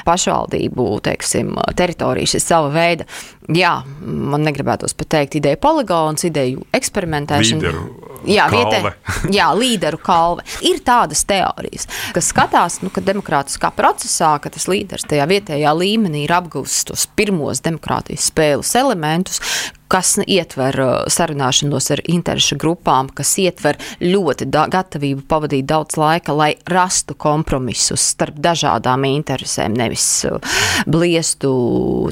pašvaldību 0.09 0.89
teiksim, 1.09 1.57
teritorijas, 1.79 2.37
ir 2.37 2.45
sava 2.45 2.71
veida. 2.75 3.09
Jā, 3.51 3.81
man 4.05 4.45
negribētos 4.47 4.95
pateikt, 4.95 5.41
ideja 5.41 5.59
poligons, 5.59 6.23
ideju 6.29 6.63
eksperimentēšana. 6.77 7.65
Līderu 7.65 8.11
jā, 8.29 8.47
vietē, 8.53 8.93
jā, 9.39 9.49
līderu 9.57 10.01
kalve. 10.03 10.45
Ir 10.67 10.81
tādas 10.87 11.25
teorijas, 11.29 11.89
kas 12.15 12.31
skatās, 12.33 12.81
nu, 12.85 12.93
ka 12.95 13.03
demokrātiskā 13.05 13.73
procesā, 13.77 14.35
ka 14.43 14.53
tas 14.53 14.69
līderis 14.71 15.09
tajā 15.11 15.27
vietējā 15.31 15.75
līmenī 15.77 16.25
ir 16.27 16.37
apgūstis 16.37 16.89
tos 16.91 17.07
pirmos 17.17 17.63
demokrātijas 17.65 18.31
spēles 18.31 18.75
elementus, 18.79 19.43
kas 19.91 20.15
ietver 20.27 20.79
uh, 20.81 20.93
sarunāšanos 21.11 21.91
ar 21.95 22.03
interešu 22.11 22.59
grupām, 22.61 23.11
kas 23.15 23.33
ietver 23.43 23.79
ļoti 24.03 24.47
gatavību 24.51 25.25
pavadīt 25.31 25.67
daudz 25.71 25.99
laika, 26.01 26.35
lai 26.37 26.53
rastu 26.71 27.17
kompromisus 27.19 28.05
starp 28.15 28.39
dažādām 28.43 29.07
interesēm, 29.09 29.75
nevis 29.79 30.07
uh, 30.29 30.39
bliestu 30.91 31.53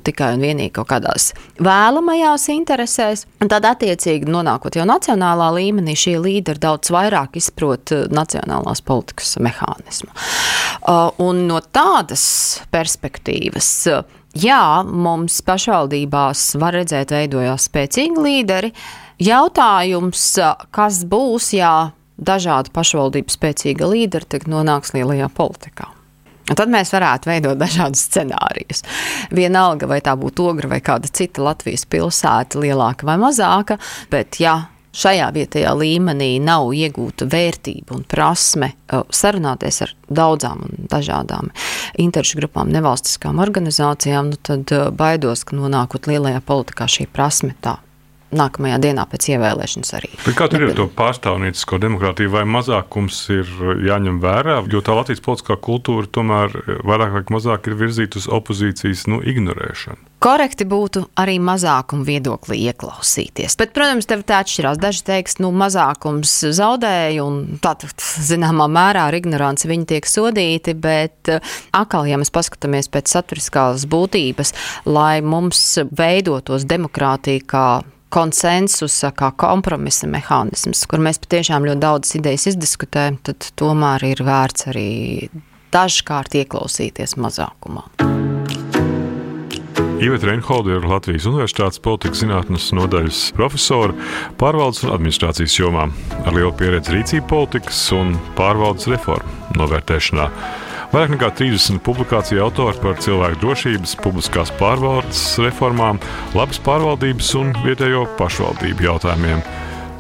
tikai 0.05 0.35
un 0.37 0.45
vienīgi 0.47 0.75
kaut 0.81 0.91
kādās 0.93 1.31
vēlamajās 1.63 2.49
interesēs. 2.55 3.27
Un 3.43 3.53
tad, 3.53 3.67
attiecīgi, 3.69 4.29
nonākot 4.31 4.79
jau 4.79 4.87
nacionālā 4.89 5.53
līmenī, 5.61 5.95
šie 5.99 6.19
līderi 6.23 6.63
daudz 6.67 6.93
vairāk 6.95 7.39
izprot 7.39 7.95
uh, 7.95 8.07
nacionālās 8.11 8.83
politikas 8.83 9.37
mehānismu. 9.43 10.11
Un 11.23 11.43
no 11.49 11.59
tādas 11.75 12.23
perspektīvas 12.73 13.69
Jā, 14.39 14.85
mums 14.85 15.41
pašvaldībās 15.47 16.53
var 16.61 16.77
redzēt, 16.77 17.15
veidojās 17.17 17.69
spēcīgi 17.71 18.23
līderi. 18.23 18.73
Jautājums, 19.25 20.25
kas 20.75 21.01
būs, 21.09 21.53
ja 21.57 21.91
dažādu 22.19 22.71
pašvaldību 22.75 23.33
spēcīga 23.35 23.89
līderi 23.89 24.43
nonāks 24.51 24.95
lielajā 24.95 25.31
politikā? 25.35 25.89
Un 26.49 26.57
tad 26.57 26.71
mēs 26.73 26.93
varētu 26.95 27.29
veidot 27.29 27.59
dažādus 27.61 28.07
scenārijus. 28.09 28.85
Vienalga, 29.37 29.89
vai 29.91 30.01
tā 30.05 30.15
būtu 30.17 30.47
ogra 30.53 30.71
vai 30.71 30.81
kāda 30.85 31.11
cita 31.13 31.45
Latvijas 31.45 31.85
pilsēta, 31.91 32.61
lielāka 32.63 33.09
vai 33.09 33.19
mazāka, 33.21 33.77
bet 34.13 34.41
ja 34.41 34.63
šajā 34.99 35.31
vietējā 35.37 35.73
līmenī 35.79 36.31
nav 36.43 36.73
iegūta 36.77 37.29
vērtība 37.31 37.97
un 37.97 38.07
prasme 38.09 38.73
sarunāties 38.89 39.83
ar 39.87 39.95
daudzām 40.09 40.65
un 40.67 40.89
dažādām 40.91 41.53
interešu 42.01 42.41
grupām, 42.41 42.73
nevalstiskām 42.75 43.43
organizācijām, 43.43 44.33
nu 44.33 44.41
tad 44.43 44.73
baidos, 44.99 45.45
ka 45.49 45.59
nonākot 45.59 46.11
lielajā 46.11 46.43
politikā 46.47 46.89
šī 46.91 47.09
prasme 47.13 47.55
tā 47.65 47.79
nākamajā 48.35 48.79
dienā 48.83 49.07
pēc 49.09 49.31
ievēlēšanas 49.35 49.95
arī. 49.99 50.11
Bet 50.27 50.37
kā 50.39 50.49
tur 50.51 50.65
ir 50.65 50.73
ar 50.73 50.77
to 50.79 50.89
pārstāvniecisko 50.99 51.81
demokrātiju, 51.83 52.33
vai 52.35 52.45
mazākums 52.49 53.21
ir 53.35 53.49
jāņem 53.89 54.21
vērā? 54.25 54.61
Jo 54.73 54.83
tā 54.85 54.97
Latvijas 54.99 55.25
politiskā 55.25 55.59
kultūra 55.63 56.11
tomēr 56.13 56.55
vairāk 56.87 57.17
vai 57.17 57.25
mazāk 57.39 57.71
ir 57.71 57.79
virzīta 57.81 58.21
uz 58.21 58.29
opozīcijas 58.39 59.07
nu, 59.11 59.23
ignorēšanu. 59.25 60.05
Korekti 60.19 60.67
būtu 60.67 61.05
arī 61.23 61.37
mazākuma 61.39 62.03
viedoklī 62.03 62.59
ieklausīties. 62.73 63.55
Bet, 63.61 63.71
protams, 63.77 64.09
tev 64.11 64.25
tā 64.27 64.41
atšķirās. 64.43 64.81
Daži 64.83 65.05
teiks, 65.07 65.37
ka 65.39 65.45
nu, 65.45 65.53
mazākums 65.55 66.33
zaudēja, 66.59 67.23
un 67.23 67.61
tātad, 67.63 67.95
zināmā 68.03 68.67
mērā, 68.67 69.07
ar 69.09 69.15
ignoranci 69.15 69.71
viņi 69.71 69.87
tiek 69.95 70.09
sodīti. 70.11 70.75
Bet, 70.75 71.31
atkal, 71.71 72.09
ja 72.11 72.19
mēs 72.19 72.35
paskatāmies 72.35 72.91
pēc 72.91 73.15
saturiskās 73.15 73.87
būtības, 73.87 74.53
lai 74.91 75.21
mums 75.23 75.63
veidotos 75.95 76.67
demokrātija 76.67 77.47
kā 77.47 77.69
konsensusa, 78.13 79.13
kā 79.17 79.31
kompromisa 79.37 80.09
mehānisms, 80.11 80.85
kur 80.89 81.03
mēs 81.05 81.21
patiešām 81.23 81.67
ļoti 81.69 81.83
daudz 81.85 82.15
idejas 82.19 82.49
izdiskutējam, 82.53 83.21
tad 83.29 83.51
tomēr 83.59 84.07
ir 84.13 84.25
vērts 84.27 84.69
arī 84.73 84.89
dažkārt 85.75 86.39
ieklausīties 86.43 87.19
mazākumā. 87.21 87.89
Iveta 89.99 90.29
Reinholda 90.29 90.77
ir 90.77 90.85
Latvijas 90.87 91.25
Universitātes 91.27 91.81
politikas 91.83 92.21
zinātnes 92.23 92.69
nodaļas 92.71 93.33
profesora 93.35 93.97
pārvaldes 94.39 94.85
un 94.87 94.93
administrācijas 94.95 95.57
jomā 95.59 95.89
ar 96.23 96.37
lielu 96.37 96.53
pieredzi 96.55 96.95
rīcību 96.95 97.27
politikas 97.33 97.81
un 97.97 98.15
pārvaldes 98.39 98.87
reformu 98.93 99.59
novērtēšanā. 99.59 100.29
Vairāk 100.89 101.11
nekā 101.13 101.29
30 101.37 101.83
publikāciju 101.85 102.41
autori 102.47 102.81
par 102.81 102.95
cilvēku 103.05 103.43
drošības, 103.43 103.93
publiskās 104.01 104.49
pārvaldes 104.57 105.21
reformām, 105.45 106.01
labas 106.33 106.61
pārvaldības 106.65 107.35
un 107.37 107.51
vietējo 107.61 108.07
pašvaldību 108.17 108.87
jautājumiem. 108.87 109.43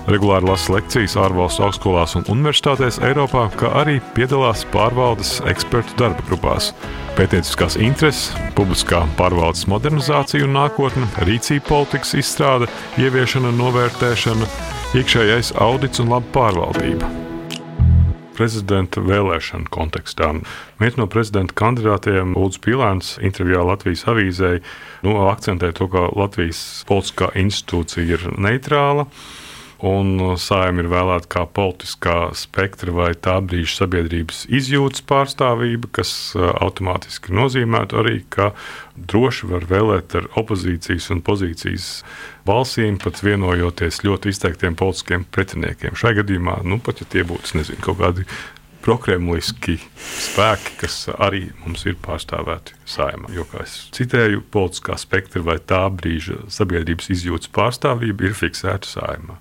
Regulāri 0.08 0.48
lasa 0.48 0.78
lekcijas 0.78 1.18
ārvalstu 1.20 1.66
augstskolās 1.66 2.16
un 2.16 2.24
universitātēs 2.32 3.02
Eiropā, 3.04 3.50
kā 3.60 3.74
arī 3.82 3.98
piedalās 4.16 4.64
pārvaldes 4.72 5.34
ekspertu 5.52 5.92
darba 6.00 6.24
grupās. 6.30 6.72
Pētnieciskās 7.20 7.76
intereses, 7.76 8.32
publiskā 8.56 9.04
pārvaldes 9.20 9.68
modernizācija 9.68 10.48
un 10.48 10.56
nākotne, 10.56 11.04
rīcība 11.28 11.68
politikas 11.68 12.16
izstrāde, 12.24 12.72
ieviešana 12.96 13.52
novērtēšana, 13.60 14.52
iekšējais 14.96 15.58
audits 15.60 16.00
un 16.00 16.16
laba 16.16 16.38
pārvaldība 16.40 17.27
prezidenta 18.38 19.02
vēlēšanu 19.04 19.68
kontekstā. 19.74 20.30
Viens 20.78 20.96
no 21.00 21.08
prezidenta 21.10 21.56
kandidātiem, 21.58 22.36
Ulrichs 22.38 22.62
Pilāns, 22.62 23.16
intervijā 23.18 23.64
Latvijas 23.66 24.06
avīzē, 24.08 24.54
nu, 25.06 25.18
akcentē 25.26 25.72
to, 25.76 25.90
ka 25.90 26.08
Latvijas 26.14 26.62
politiskā 26.88 27.32
institūcija 27.42 28.06
ir 28.16 28.30
neitrāla 28.38 29.08
un 29.84 30.34
sājuma 30.40 30.82
ir 30.82 30.90
vēlēta 30.90 31.30
kā 31.30 31.44
politiskā 31.54 32.16
spektra 32.36 32.94
vai 32.94 33.12
tā 33.14 33.36
brīža 33.44 33.84
sabiedrības 33.84 34.44
izjūtas 34.50 35.04
pārstāvība, 35.06 35.90
kas 36.00 36.10
automātiski 36.34 37.34
nozīmētu 37.36 38.00
arī, 38.02 38.16
ka 38.32 38.50
droši 38.98 39.50
var 39.52 39.68
vēlēt 39.70 40.18
ar 40.18 40.28
opozīcijas 40.40 41.10
un 41.14 41.22
pozīcijas 41.22 41.88
balsīm, 42.48 42.98
pat 43.02 43.22
vienojoties 43.22 44.02
ļoti 44.06 44.34
izteiktiem 44.34 44.78
politiskiem 44.78 45.26
pretiniekiem. 45.30 45.98
Šai 45.98 46.16
gadījumā, 46.18 46.60
nu, 46.66 46.82
pat 46.82 47.04
ja 47.04 47.10
tie 47.10 47.26
būtu 47.28 47.60
nezinu, 47.60 47.82
kaut 47.84 48.00
kādi 48.02 48.26
prokremliski 48.82 49.76
spēki, 50.00 50.76
kas 50.80 51.00
arī 51.18 51.48
mums 51.60 51.84
ir 51.86 51.98
pārstāvēti 52.02 52.76
saimā. 52.88 53.30
Jo, 53.34 53.44
kā 53.50 53.62
es 53.66 53.74
citēju, 53.94 54.46
politiskā 54.54 54.96
spektra 54.98 55.42
vai 55.44 55.58
tā 55.60 55.82
brīža 55.92 56.46
sabiedrības 56.52 57.10
izjūtas 57.14 57.52
pārstāvība 57.54 58.30
ir 58.30 58.38
fiksēta 58.38 58.88
saimā. 58.88 59.38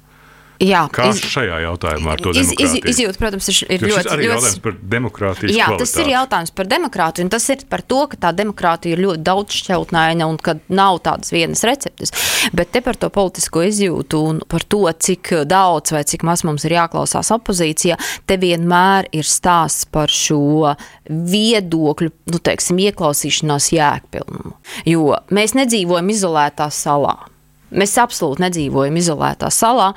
Jā, 0.64 0.88
Kā 0.90 1.10
iz, 1.12 1.20
šajā 1.22 1.60
jautājumā 1.68 2.16
ar 2.16 2.22
to 2.22 2.32
iz, 2.34 2.50
iz, 2.58 2.74
izjūt, 2.94 3.20
protams, 3.22 3.48
ir, 3.52 3.60
ir 3.76 3.84
ļoti, 3.86 4.10
ļoti 4.10 4.26
jautājums 4.26 4.62
par 4.64 4.78
demokrātiju. 4.94 5.52
Jā, 5.54 5.68
kvalitāti. 5.70 5.84
tas 5.84 6.02
ir 6.02 6.10
jautājums 6.14 6.54
par 6.58 6.70
demokrātiju, 6.72 7.28
un 7.28 7.32
tas 7.36 7.46
ir 7.54 7.66
par 7.70 7.84
to, 7.86 8.00
ka 8.10 8.20
tā 8.26 8.32
demokrātija 8.40 8.98
ir 8.98 9.04
ļoti 9.04 9.24
daudzšķautnaina 9.28 10.30
un 10.32 10.40
ka 10.42 10.58
nav 10.74 11.02
tādas 11.06 11.34
vienas 11.36 11.62
receptes. 11.68 12.14
Bet 12.58 12.74
te 12.74 12.82
par 12.86 12.98
to 12.98 13.12
politisko 13.14 13.68
izjūtu 13.68 14.24
un 14.32 14.42
par 14.50 14.66
to, 14.66 14.82
cik 14.90 15.34
daudz 15.46 15.94
vai 15.94 16.04
cik 16.10 16.26
maz 16.28 16.42
mums 16.48 16.66
ir 16.66 16.78
jāklausās 16.80 17.30
opozīcijā, 17.38 18.00
te 18.26 18.42
vienmēr 18.42 19.12
ir 19.14 19.30
stāsts 19.30 19.86
par 19.94 20.10
šo 20.14 20.74
viedokļu, 21.08 22.14
nu, 22.34 22.42
teiksim, 22.42 22.82
ieklausīšanās 22.90 23.72
jēgpilnumu. 23.78 24.58
Jo 24.90 25.22
mēs 25.30 25.54
nedzīvojam 25.58 26.16
izolētā 26.18 26.72
salā. 26.74 27.18
Mēs 27.76 27.98
absolūti 28.00 28.46
nedzīvojam 28.46 29.00
izolētā 29.00 29.50
salā, 29.52 29.92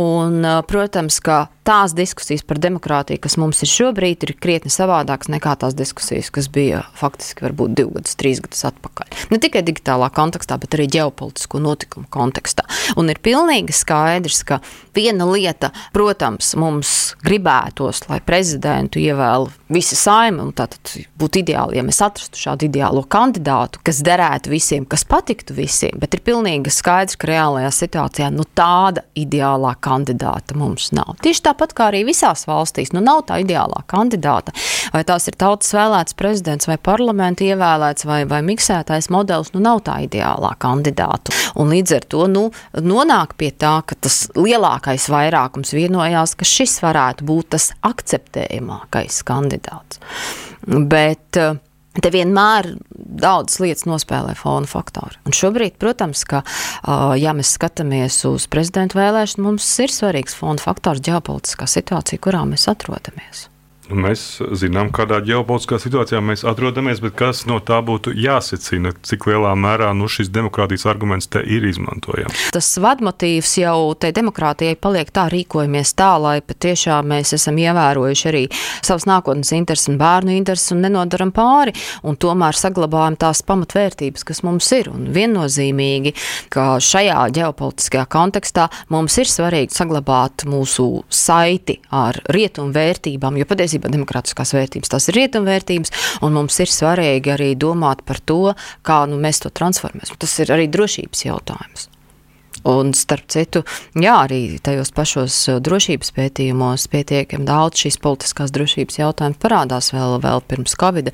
un, 0.00 0.40
protams, 0.70 1.20
ka 1.24 1.42
tās 1.70 1.94
diskusijas 1.96 2.42
par 2.46 2.58
demokrātiju, 2.62 3.22
kas 3.22 3.38
mums 3.38 3.62
ir 3.62 3.70
šobrīd, 3.70 4.26
ir 4.26 4.36
krietni 4.42 4.74
savādākas 4.74 5.30
nekā 5.30 5.54
tās 5.62 5.78
diskusijas, 5.78 6.32
kas 6.34 6.50
bija 6.50 6.82
faktiski 6.98 7.46
varbūt 7.46 7.78
divus 7.78 8.00
gadus, 8.00 8.16
trīs 8.18 8.40
gadus 8.42 8.64
atpakaļ. 8.68 9.10
Ne 9.30 9.38
tikai 9.42 9.62
digitālā 9.66 10.10
kontekstā, 10.14 10.58
bet 10.60 10.74
arī 10.74 10.88
ģeopolitisko 10.90 11.60
notikumu 11.60 12.08
kontekstā. 12.10 12.64
Un 12.96 13.10
ir 13.10 13.20
pilnīgi 13.22 13.74
skaidrs, 13.76 14.42
ka 14.44 14.60
viena 14.96 15.26
lieta, 15.28 15.70
protams, 15.92 16.54
mums 16.56 17.14
gribētos, 17.24 18.08
lai 18.08 18.20
prezidentu 18.24 19.00
ievēl 19.00 19.48
visa 19.70 19.96
saima, 19.96 20.42
un 20.44 20.52
tātad 20.56 20.96
būtu 21.20 21.42
ideāli, 21.42 21.78
ja 21.78 21.84
mēs 21.86 22.00
atrastu 22.02 22.40
šādu 22.40 22.66
ideālo 22.66 23.04
kandidātu, 23.04 23.82
kas 23.84 24.02
derētu 24.02 24.50
visiem, 24.50 24.86
kas 24.88 25.04
patiktu 25.04 25.54
visiem, 25.54 25.98
bet 26.00 26.16
ir 26.16 26.24
pilnīgi 26.26 26.72
skaidrs, 26.72 27.18
ka 27.20 27.30
reālajā 27.30 27.70
situācijā 27.74 28.30
nu, 28.34 28.46
tāda 28.56 29.04
ideālā 29.18 29.76
kandidāta 29.82 30.56
mums 30.58 30.90
nav. 30.96 31.16
Tieši 31.22 31.44
tāpat 31.50 31.59
kā 31.76 31.90
arī 31.90 32.02
visās 32.08 32.46
valstīs, 32.48 32.94
nu 32.96 33.02
nav 33.04 33.24
tā 33.28 33.40
ideālā 33.44 33.84
kandidāta. 33.90 34.54
Vai 34.94 35.04
tās 35.06 35.28
ir 35.30 35.36
tautas 35.40 35.72
vēlēts 35.76 36.16
prezidents 36.18 36.68
vai 36.70 36.78
parlamenta 36.80 37.44
ievēlēts 37.46 38.06
vai, 38.08 38.22
vai 38.30 38.40
miksētais 38.46 39.10
modelis, 39.12 39.52
nu 39.54 39.62
nav 39.64 39.84
tā 39.86 40.00
ideālā 40.06 40.54
kandidāta. 40.60 41.34
Un 41.60 41.72
līdz 41.74 41.96
ar 42.00 42.08
to 42.10 42.26
nu, 42.32 42.44
nonāk 42.74 43.36
pie 43.40 43.52
tā, 43.52 43.78
ka 43.86 43.98
tas 44.00 44.22
lielākais 44.38 45.10
vairākums 45.12 45.74
vienojās, 45.76 46.36
ka 46.38 46.48
šis 46.48 46.80
varētu 46.84 47.26
būt 47.28 47.52
tas 47.56 47.70
akceptējamākais 47.86 49.22
kandidāts. 49.28 50.00
Bet, 50.66 51.40
uh, 51.40 51.58
Te 51.98 52.10
vienmēr 52.14 52.68
daudzas 52.94 53.58
lietas 53.58 53.86
nospēlē 53.90 54.36
fona 54.38 54.68
faktori. 54.70 55.18
Un 55.26 55.34
šobrīd, 55.34 55.74
protams, 55.82 56.22
ka, 56.28 56.44
ja 57.18 57.34
mēs 57.34 57.56
skatāmies 57.58 58.20
uz 58.30 58.46
prezidentu 58.50 59.00
vēlēšanu, 59.00 59.48
mums 59.48 59.66
ir 59.82 59.90
svarīgs 59.90 60.38
fona 60.38 60.62
faktors 60.62 61.02
ģeopolitiskā 61.08 61.66
situācija, 61.70 62.22
kurā 62.22 62.44
mēs 62.46 62.68
atrodamies. 62.70 63.48
Mēs 63.90 64.24
zinām, 64.58 64.90
kādā 64.94 65.20
ģeopolitiskā 65.24 65.80
situācijā 65.82 66.20
mēs 66.24 66.44
atrodamies, 66.48 67.00
bet 67.02 67.16
kas 67.18 67.44
no 67.50 67.58
tā 67.64 67.80
būtu 67.84 68.12
jāsecina, 68.14 68.92
cik 69.06 69.26
lielā 69.30 69.52
mērā 69.58 69.90
nu, 69.96 70.08
šis 70.10 70.30
demokrātijas 70.34 70.86
arguments 70.90 71.30
te 71.30 71.42
ir 71.42 71.66
izmantojams. 71.68 72.50
Tas 72.54 72.68
vadmotīvs 72.82 73.54
jau 73.62 73.76
tai 74.00 74.12
demokrātijai 74.16 74.76
paliek 74.80 75.10
tā, 75.14 75.26
rīkojamies 75.32 75.94
tā, 75.98 76.12
lai 76.22 76.36
patiešām 76.44 77.10
mēs 77.14 77.34
esam 77.36 77.58
ievērojuši 77.60 78.28
arī 78.30 78.44
savas 78.80 79.06
nākotnes 79.10 79.52
intereses 79.56 79.90
un 79.90 79.98
bērnu 80.00 80.34
intereses 80.36 80.74
un 80.74 80.84
nenodaram 80.84 81.32
pāri, 81.34 81.74
un 82.06 82.18
tomēr 82.20 82.58
saglabājam 82.58 83.18
tās 83.20 83.42
pamatvērtības, 83.46 84.26
kas 84.26 84.42
mums 84.46 84.70
ir. 84.76 84.90
Un 84.92 85.08
viennozīmīgi, 85.14 86.14
ka 86.52 86.78
šajā 86.82 87.26
ģeopolitiskajā 87.36 88.06
kontekstā 88.10 88.68
mums 88.92 89.16
ir 89.20 89.30
svarīgi 89.30 89.76
saglabāt 89.76 90.46
mūsu 90.50 90.88
saiti 91.08 91.78
ar 91.94 92.20
rietumu 92.34 92.74
vērtībām, 92.74 93.38
jo 93.40 93.48
patiesībā 93.48 93.79
patiesībā 93.80 93.92
demokrātiskās 93.94 94.54
vērtības. 94.54 94.90
Tās 94.92 95.08
ir 95.08 95.18
rietumvērtības, 95.20 95.92
un 96.22 96.34
mums 96.34 96.58
ir 96.60 96.68
svarīgi 96.70 97.32
arī 97.34 97.54
domāt 97.56 98.04
par 98.04 98.20
to, 98.20 98.54
kā 98.82 99.06
nu, 99.06 99.18
mēs 99.20 99.40
to 99.40 99.50
transformēsim. 99.50 100.18
Tas 100.18 100.38
ir 100.40 100.52
arī 100.52 100.68
drošības 100.68 101.24
jautājums. 101.24 101.88
Un, 102.68 102.92
starp 102.96 103.24
citu, 103.32 103.62
jā, 103.96 104.14
arī 104.26 104.58
tajos 104.62 104.92
pašos 104.92 105.36
uh, 105.48 105.60
drošības 105.64 106.12
pētījumos 106.16 106.86
pietiekami 106.92 107.46
daudz 107.48 107.84
šīs 107.84 107.96
politiskās 108.02 108.52
drošības 108.52 109.00
jautājumu 109.00 109.38
parādās 109.40 109.92
vēl, 109.94 110.18
vēl 110.20 110.44
pirms 110.50 110.76
Covid. 110.80 111.08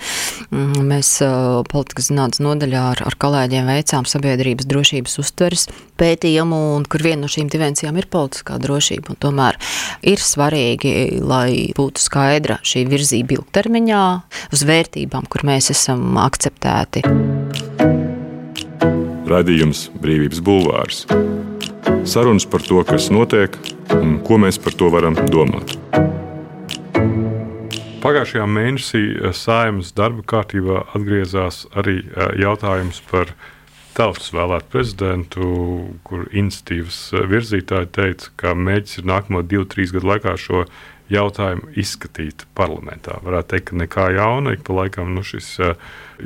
Mm, 0.50 0.88
mēs 0.90 1.12
uh, 1.22 1.62
politikas 1.70 2.10
zinātnes 2.10 2.42
nodaļā 2.42 2.82
ar, 2.96 3.04
ar 3.06 3.18
kolēģiem 3.22 3.70
veicām 3.70 4.08
sabiedrības 4.10 4.66
drošības 4.66 5.18
uztveres 5.22 5.68
pētījumu, 6.00 6.58
un 6.76 6.88
kur 6.90 7.06
viena 7.06 7.24
no 7.24 7.30
šīm 7.30 7.50
dimensijām 7.52 7.98
ir 8.00 8.10
politiskā 8.10 8.58
drošība. 8.62 9.14
Un 9.14 9.22
tomēr 9.22 9.60
ir 10.02 10.22
svarīgi, 10.22 11.22
lai 11.22 11.70
būtu 11.76 12.02
skaidra 12.02 12.58
šī 12.66 12.86
virzība 12.90 13.38
ilgtermiņā 13.38 14.04
uz 14.50 14.66
vērtībām, 14.66 15.30
kur 15.30 15.46
mēs 15.46 15.70
esam 15.76 16.18
akceptēti. 16.26 17.06
Radījums 19.26 19.88
Brīvības 19.98 20.38
Bulvārs. 20.46 21.00
Sarunas 22.06 22.46
par 22.46 22.62
to, 22.62 22.78
kas 22.86 23.08
notiek, 23.10 23.56
ko 24.26 24.38
mēs 24.38 24.60
par 24.62 24.76
to 24.78 24.90
varam 24.94 25.16
domāt. 25.32 25.74
Pagājušajā 28.04 28.46
mēnesī 28.46 29.02
Sājumas 29.34 29.90
darba 29.98 30.22
kārtībā 30.30 30.84
atgriezās 30.94 31.64
arī 31.74 31.98
jautājums 32.38 33.02
par 33.10 33.32
tautas 33.98 34.30
vēlētu 34.36 34.70
prezidentu, 34.70 35.48
kur 36.06 36.28
iniciatīvas 36.30 37.00
virzītāji 37.26 37.90
teica, 37.98 38.30
ka 38.38 38.54
mērķis 38.54 39.00
ir 39.00 39.10
nākamo 39.10 39.42
divu, 39.42 39.66
trīs 39.72 39.94
gadu 39.96 40.12
laikā 40.12 40.36
šo 40.38 40.68
jautājumu 41.12 41.70
izskatīt 41.78 42.46
parlamentā. 42.58 43.20
Varētu 43.24 43.52
teikt, 43.52 43.68
ka 43.70 43.80
nekā 43.82 44.06
jauna, 44.16 44.56
ik 44.56 44.64
pa 44.66 44.80
laikam 44.80 45.14
nu, 45.14 45.22
šis 45.26 45.54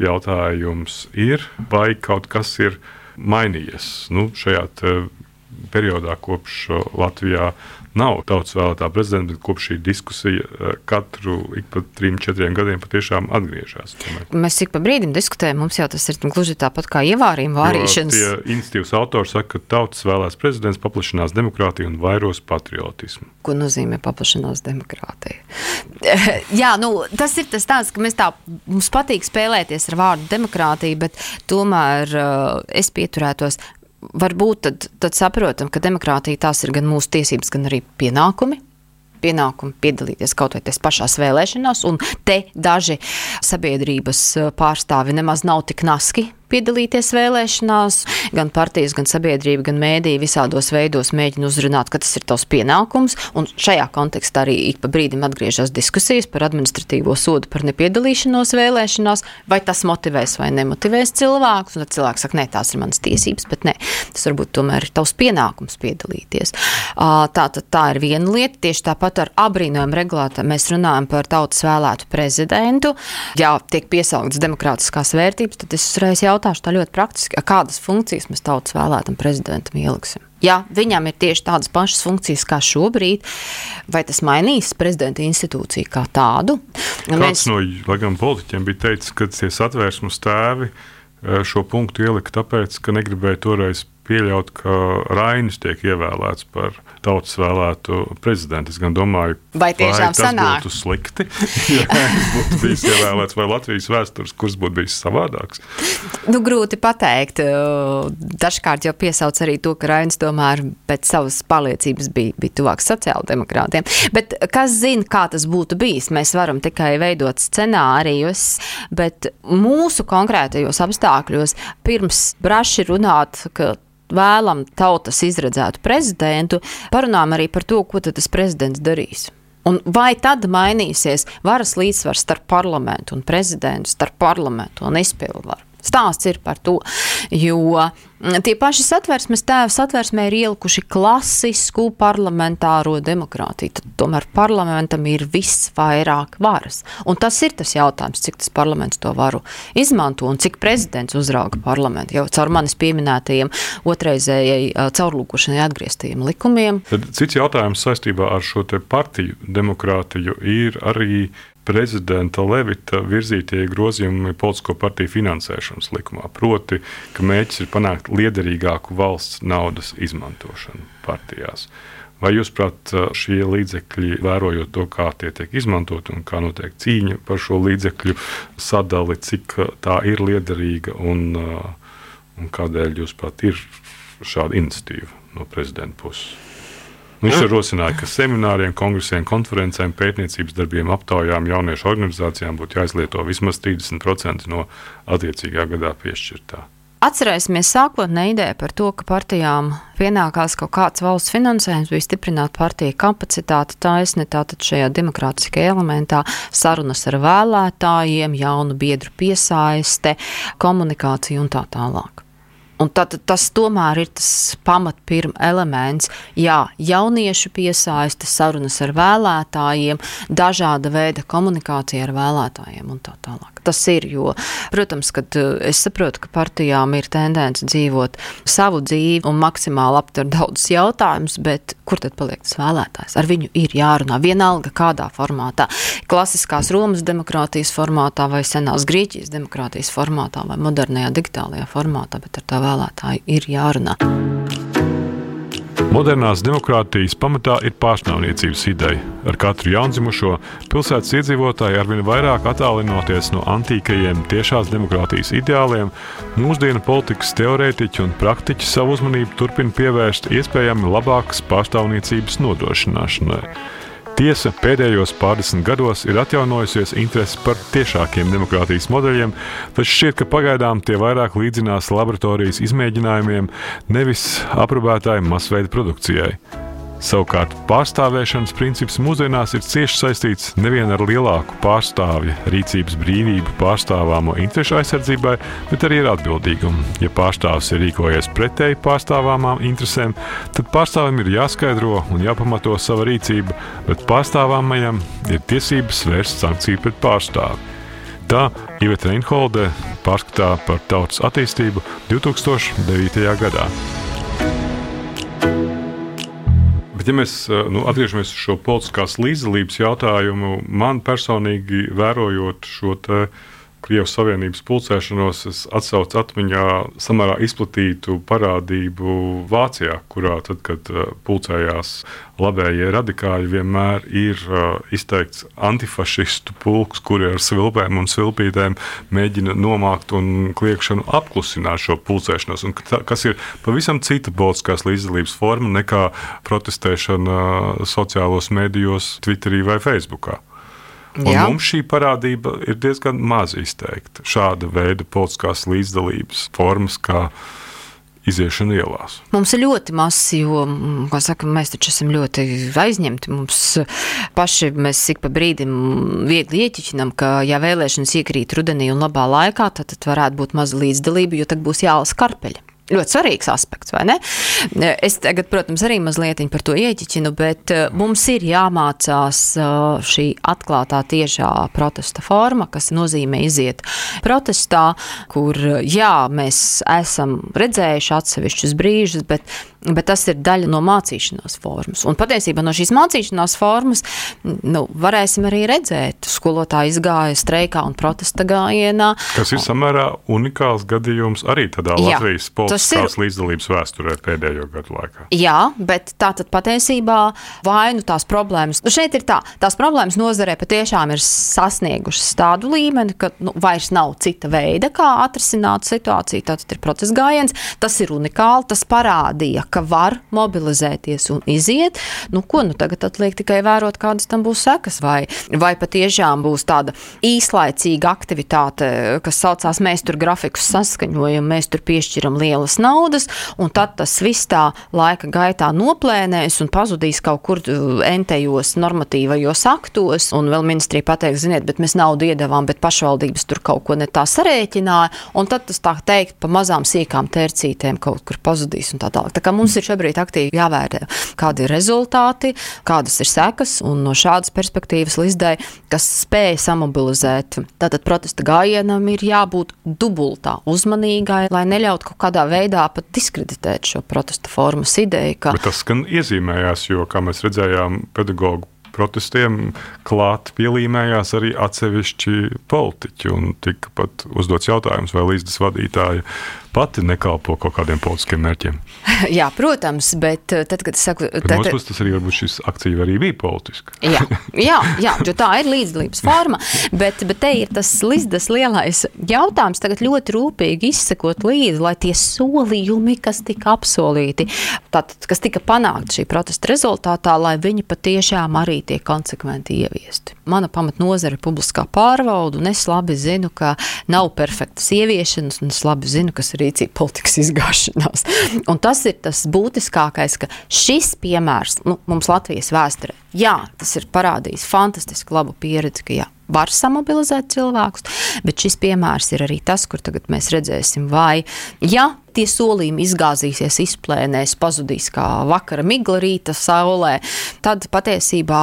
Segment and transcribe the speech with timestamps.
[0.01, 2.79] jautājums ir, vai kaut kas ir
[3.17, 4.67] mainījies nu, šajā
[5.75, 7.53] periodā, kopš Latvijā
[7.99, 12.83] nav tautas vēlētā prezidenta, bet kopš šī diskusija eh, katru ik pa trim, četriem gadiem
[12.83, 13.97] patiešām atgriežas.
[14.31, 18.21] Mēs ik pa brīdim diskutējam, mums jau tas ir gluži tāpat kā ievārījuma vārīšanas.
[18.21, 23.29] Jo tie institīvas autori saka, ka tautas vēlēs prezidents paplašinās demokrātiju un vairos patriotismu.
[23.47, 25.41] Ko nozīmē paplašinās demokrātija?
[26.61, 28.31] Jā, nu, tas ir tas tāds, ka mēs tā,
[28.71, 31.19] mums patīk spēlēties ar vārdu demokrātija, bet
[31.51, 33.59] tomēr uh, es pieturētos
[34.01, 38.61] varbūt tad, tad saprotam, ka demokrātija tās ir gan mūsu tiesības, gan arī pienākumi.
[39.21, 42.97] Pienākumu piedalīties kaut vai pašās vēlēšanās, un te daži
[43.45, 44.23] sabiedrības
[44.57, 48.01] pārstāvi nemaz nav tik naski piedalīties vēlēšanās.
[48.37, 53.17] Gan partijas, gan sabiedrība, gan mēdīja visādos veidos mēģina uzrunāt, ka tas ir tavs pienākums.
[53.39, 59.25] Un šajā kontekstā arī ik pa brīdim atgriežas diskusijas par administratīvo sodu par nepiedalīšanos vēlēšanās,
[59.51, 61.79] vai tas motivēs vai nemotivēs cilvēkus.
[61.79, 63.77] Un tad cilvēks saka, nē, tās ir manas tiesības, bet nē,
[64.15, 66.55] tas varbūt tomēr ir tavs pienākums piedalīties.
[66.97, 68.59] Tā, tā, tā ir viena lieta.
[68.61, 72.93] Tieši tāpat ar abrīnojumu regulātoru mēs runājam par tautas vēlētu prezidentu.
[73.41, 78.31] Ja tiek piesauktas demokrātiskās vērtības, tad es uzreiz jautāju, jautāšu tā ļoti praktiski, kādas funkcijas
[78.33, 80.25] mēs tautas vēlētam prezidentam ieliksim.
[80.41, 83.27] Ja viņam ir tieši tādas pašas funkcijas kā šobrīd,
[83.93, 86.57] vai tas mainīs prezidenta institūciju kā tādu?
[87.05, 87.45] Kāds mēs...
[87.51, 92.97] no laikam, politiķiem bija teicis, ka tie satvērsmes tēvi eh, šo punktu ielika tāpēc, ka
[92.97, 94.79] negribēja toreiz pieļaut, ka
[95.13, 98.73] Rainis tiek ievēlēts par tautas vēlētu prezidentu.
[98.73, 100.61] Es gan domāju, vai tiešām tas sanāk?
[100.61, 101.27] būtu slikti,
[101.79, 105.63] ja būtu bijis ievēlēts, vai Latvijas vēstures kurs būtu bijis savādāks.
[106.31, 107.43] Nu, grūti pateikt.
[108.41, 113.87] Dažkārt jau piesauc arī to, ka Rainis tomēr pēc savas pārliecības bija, bija tuvāks sociāldemokrātiem.
[114.17, 116.11] Bet kas zina, kā tas būtu bijis?
[116.15, 118.47] Mēs varam tikai veidot scenārijus,
[118.95, 123.75] bet mūsu konkrētajos apstākļos pirms braši runāt, ka
[124.17, 126.61] vēlam tautas izredzētu prezidentu,
[126.93, 129.29] parunām arī par to, ko tas prezidents darīs.
[129.69, 135.70] Un vai tad mainīsies varas līdzsvars starp parlamentu un prezidentu, starp parlamentu un izpildvaru?
[135.83, 136.79] Stāsts ir par to,
[137.33, 143.75] jo mm, tie paši satversmes tēvi satversmē ir ielikuši klasisku parlamentāro demokrātiju.
[143.79, 146.83] Tad tomēr parlamentam ir visvairāk varas.
[147.09, 149.43] Un tas ir tas jautājums, cik tas parlaments to varu
[149.79, 152.19] izmanto un cik prezidents uzrauga parlamentu.
[152.21, 153.53] Jau caur manis pieminētajiem
[153.89, 156.83] otrreizējai caurlūkošanai atgrieztajiem likumiem.
[156.91, 161.31] Tad cits jautājums saistībā ar šo partiju demokrātiju ir arī
[161.71, 166.27] prezidenta Levita virzītie grozījumi politisko partiju finansēšanas likumā.
[166.35, 166.81] Proti,
[167.15, 171.69] ka mērķis ir panākt liederīgāku valsts naudas izmantošanu partijās.
[172.21, 177.23] Vai jūs, prāt, šie līdzekļi, vērojot to, kā tie tiek izmantoti un kā notiek cīņa
[177.25, 178.19] par šo līdzekļu
[178.61, 179.57] sadali, cik
[179.87, 183.65] tā ir liederīga un, un kādēļ jūs, prāt, ir
[184.21, 186.50] šāda iniciatīva no prezidenta puses?
[187.21, 193.61] Viņš ir rosinājis, ka semināriem, kongresiem, konferencēm, pētniecības darbiem, aptaujām jauniešu organizācijām būtu jāizlieto vismaz
[193.61, 194.65] 30% no
[195.05, 196.65] attiecīgā gadā piešķirtā.
[197.01, 202.97] Atcerēsimies sākotnēji ideju par to, ka partijām pienākās kaut kāds valsts finansējums, bija stiprināt partiju
[203.01, 206.21] kapacitāti, taisni tātad šajā demokrātiskajā elementā,
[206.53, 210.17] sarunas ar vēlētājiem, jaunu biedru piesaiste,
[210.61, 212.25] komunikācija un tā tālāk.
[212.81, 216.09] Tad, tas tomēr ir tas pamatpirma elements.
[216.39, 220.01] Jā, jauniešu piesaiste, sarunas ar vēlētājiem,
[220.33, 223.50] dažāda veida komunikācija ar vēlētājiem un tā tālāk.
[223.67, 224.33] Tas ir, jo,
[224.75, 228.19] protams, kad eh, es saprotu, ka partijām ir tendence dzīvot
[228.49, 233.19] savu dzīvi un maksimāli aptver daudzus jautājumus, bet kur tad paliek tas vēlētājs?
[233.21, 235.69] Ar viņu ir jārunā vienalga kādā formātā.
[236.11, 242.47] Klasiskās Romas demokrātijas formātā vai senās Grieķijas demokrātijas formātā vai modernajā digitālajā formātā, bet ar
[242.49, 244.80] tā vēl vēlētāju ir jārunā.
[245.89, 249.01] Modernās demokrātijas pamatā ir pārstāvniecības ideja.
[249.25, 250.35] Ar katru jaundzimušo
[250.69, 255.89] pilsētas iedzīvotāju arvien vairāk attālinoties no antīkajiem tiešās demokrātijas ideāliem,
[256.37, 263.43] mūsdienu politikas teorētiķi un praktiķi savu uzmanību turpina pievērst iespējami labākas pārstāvniecības nodrošināšanai.
[264.21, 269.33] Tiesa pēdējos pārdesmit gados ir atjaunojusies interese par tiešākiem demokrātijas modeļiem,
[269.73, 273.49] taču šķiet, ka pagaidām tie vairāk līdzinās laboratorijas izmēģinājumiem,
[273.89, 276.35] nevis aprobētāju masveida produkcijai.
[277.01, 284.77] Savukārt pārstāvēšanas princips mūsdienās ir cieši saistīts nevien ar lielāku pārstāvja rīcības brīvību pārstāvāmo interešu
[284.83, 285.33] aizsardzībai,
[285.71, 286.85] bet arī ar atbildīgumu.
[287.01, 290.13] Ja pārstāvis ir rīkojies pretēji pārstāvāmām interesēm,
[290.57, 293.57] tad pārstāvim ir jāskaidro un jāpamato sava rīcība,
[293.89, 295.01] bet pārstāvāmajam
[295.33, 297.77] ir tiesības vērst sankciju pret pārstāvi.
[298.31, 298.45] Tā
[298.85, 299.71] Iveta Reinholde
[300.05, 301.83] pārskatā par tautas attīstību
[302.13, 303.27] 2009.
[303.41, 303.67] gadā.
[307.01, 307.35] Bet, ja mēs
[307.73, 312.99] nu, atgriežamies uz šo politiskās līdzdalības jautājumu, man personīgi vērojot šo
[313.81, 316.65] Krievijas Savienības pulcēšanos, es atsaucu atmiņā
[317.01, 319.15] samērā izplatītu parādību
[319.51, 321.93] Vācijā, kurā tad, kad uh, pulcējās
[322.41, 328.77] labējie radikāļi, vienmēr ir uh, izteikts antifašistu pulks, kuri ar svilpēm un svilpītēm
[329.17, 335.73] mēģina nomākt un kliekšanu apklusināt šo pulcēšanos, un kas ir pavisam cita politiskās līdzdalības forma
[335.81, 336.07] nekā
[336.49, 337.41] protestēšana
[337.89, 340.41] sociālos medijos, Twitterī vai Facebookā.
[341.19, 344.23] Mums šī parādība ir diezgan maz izteikta.
[344.27, 347.29] Šāda veida politiskās līdzdalības formas, kā
[348.31, 349.19] iziešana ielās.
[349.33, 350.63] Mums ir ļoti maz, jo
[351.25, 352.47] saka, mēs taču esam ļoti
[352.79, 353.33] aizņemti.
[353.33, 353.61] Mums
[354.39, 355.75] paši mēs ik pa brīdim
[356.31, 360.79] viegli ieķiķinām, ka, ja vēlēšanas iekrīt rudenī un labā laikā, tad, tad varētu būt maza
[360.81, 364.19] līdzdalība, jo tad būs jālas karpeļi ļoti svarīgs aspekts, vai ne?
[365.03, 370.27] Es tagad, protams, arī mazliet par to ieķiķinu, bet eh, mums ir jāmācās eh, šī
[370.53, 373.85] atklātā tiešā protesta forma, kas nozīmē iziet
[374.25, 374.93] protestā,
[375.33, 379.45] kur, jā, mēs esam redzējuši atsevišķus brīžus, bet
[379.81, 382.05] bet tas ir daļa no mācīšanās formas.
[382.09, 384.03] Un patiesībā no šīs mācīšanās formas
[384.45, 389.13] nu, varēsim arī redzēt, skolotāji izgāja streikā un protesta gājienā.
[389.37, 392.51] Tas ir samērā unikāls gadījums arī tādā Latvijas
[392.81, 393.23] politiskās ir...
[393.25, 395.27] līdzdalības vēsturē pēdējo gadu laikā.
[395.35, 397.19] Jā, bet tā tad patiesībā
[397.67, 403.17] vainu tās problēmas, nu šeit ir tā, tās problēmas nozarē patiešām ir sasniegušas tādu līmeni,
[403.19, 406.47] ka nu, vairs nav cita veida, kā atrisināt situāciju.
[406.51, 412.01] Tātad ir procesa gājiens, tas ir unikāli, tas parādīja, ka var mobilizēties un iziet.
[412.35, 416.67] Nu, ko nu tagad atliek tikai vērot, kādas tam būs sekas, vai, vai patiešām būs
[416.69, 416.95] tāda
[417.27, 418.91] īslaicīga aktivitāte,
[419.25, 423.27] kas saucās mēs tur grafikus saskaņojam, mēs tur piešķiram lielas naudas,
[423.59, 429.65] un tad tas viss tā laika gaitā noplēnēs un pazudīs kaut kur uh, entejos normatīvajos
[429.71, 433.97] aktos, un vēl ministrija pateiks, ziniet, bet mēs naudu iedavām, bet pašvaldības tur kaut ko
[433.99, 438.93] ne tā sarēķināja, un tad tas tā teikt pa mazām sīkām tercītēm kaut kur pazudīs
[438.95, 439.35] un tā tālāk.
[439.37, 441.03] Tā kā mums ir šobrīd aktīvi jāvērtē,
[441.41, 442.55] kādi ir rezultāti,
[442.89, 445.57] kādas ir sekas, un no šādas perspektīvas Lizdai,
[445.93, 452.60] kas spēja samobilizēt, tātad protesta gājienam ir jābūt dubultā uzmanīgai, lai neļautu kaut kādā veidā
[452.69, 455.39] pat diskreditēt šo protesta formas ideju.
[455.41, 455.55] Ka...
[455.57, 459.71] Bet tas gan iezīmējās, jo, kā mēs redzējām, pedagoģu protestiem
[460.09, 462.35] klāt pielīmējās arī atsevišķi
[462.71, 463.35] politiķi.
[463.65, 466.25] Tika pat uzdots jautājums, vai līdzdas vadītāja
[466.73, 468.79] pati nekalpo kaut kādiem politiskiem mērķiem.
[469.39, 472.59] Jā, protams, bet eh, tad, kad es saku, tad, tad puses, tas arī varbūt šis
[472.71, 473.97] akcija arī bija politiska.
[474.05, 474.23] jā,
[474.69, 476.61] jā, jā, jo tā ir līdzdalības forma,
[476.93, 482.15] bet, bet te ir tas līdzdas lielais jautājums, tagad ļoti rūpīgi izsekot līdzi, lai tie
[482.17, 484.47] solījumi, kas tika apsolīti,
[484.95, 490.37] tātad, kas tika panākti šī protesta rezultātā, lai viņi patiešām arī tiek konsekventi ieviesti.
[490.51, 493.75] Mana pamatnozara ir publiskā pārvalda, un es labi zinu, ka
[494.11, 498.27] nav perfektas ieviešanas, un es labi zinu, kas ir rīcība politikas izgāšanās.
[498.71, 504.09] Un tas ir tas būtiskākais, ka šis piemērs nu, mums Latvijas vēsturē, jā, tas ir
[504.13, 508.07] parādījis fantastiski labu pieredzi, ka jā, var samobilizēt cilvēkus,
[508.47, 511.43] bet šis piemērs ir arī tas, kur tagad mēs redzēsim, vai
[511.85, 517.17] ja tie solījumi izgāzīsies, izplēnēs, pazudīs kā vakara migla rīta saulē,
[517.65, 518.63] tad patiesībā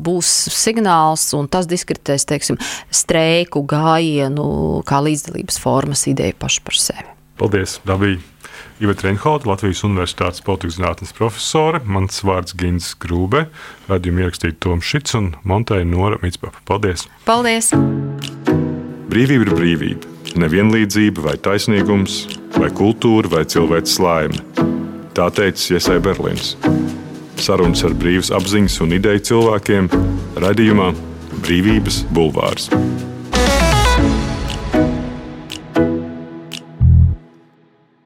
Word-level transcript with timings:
būs 0.00 0.32
signāls 0.52 1.28
un 1.36 1.50
tas 1.52 1.68
diskreditēs, 1.70 2.28
teiksim, 2.28 2.60
streiku 2.92 3.64
gājienu 3.68 4.48
kā 4.88 5.02
līdzdalības 5.08 5.60
formas 5.62 6.06
ideju 6.10 6.40
pašu 6.40 6.66
par 6.66 6.82
sevi. 6.86 7.15
Paldies! 7.36 7.76
Tā 7.84 7.98
bija 8.00 8.16
Iveta 8.80 9.06
Reinholda, 9.06 9.50
Latvijas 9.50 9.82
Universitātes 9.84 10.42
politikas 10.44 10.78
zinātnes 10.78 11.12
profesore. 11.16 11.82
Mans 11.84 12.22
vārds 12.24 12.56
Gins 12.56 12.94
Grūbe, 13.00 13.46
radījumu 13.90 14.24
ierakstīja 14.24 14.56
Toms 14.64 14.88
Šits 14.88 15.16
un 15.18 15.30
Monteja 15.44 15.84
Nora 15.88 16.16
Mitspapa. 16.22 16.62
Paldies! 16.68 17.06
Paldies! 17.28 17.72
Brīvība 19.12 19.46
ir 19.46 19.52
brīvība, 19.52 20.14
nevienlīdzība 20.40 21.26
vai 21.28 21.36
taisnīgums, 21.40 22.22
vai 22.56 22.70
kultūra 22.76 23.30
vai 23.36 23.44
cilvēks 23.48 23.98
laime. 24.02 24.40
Tā 25.16 25.28
teica 25.32 25.76
Iesai 25.76 26.00
Berlīns. 26.04 26.54
Sarunas 27.40 27.84
ar 27.84 27.96
brīvas 27.96 28.32
apziņas 28.36 28.80
un 28.84 28.96
ideju 28.96 29.24
cilvēkiem 29.30 29.92
radījumā 30.44 30.90
Brīvības 31.44 32.02
bulvārs. 32.16 32.72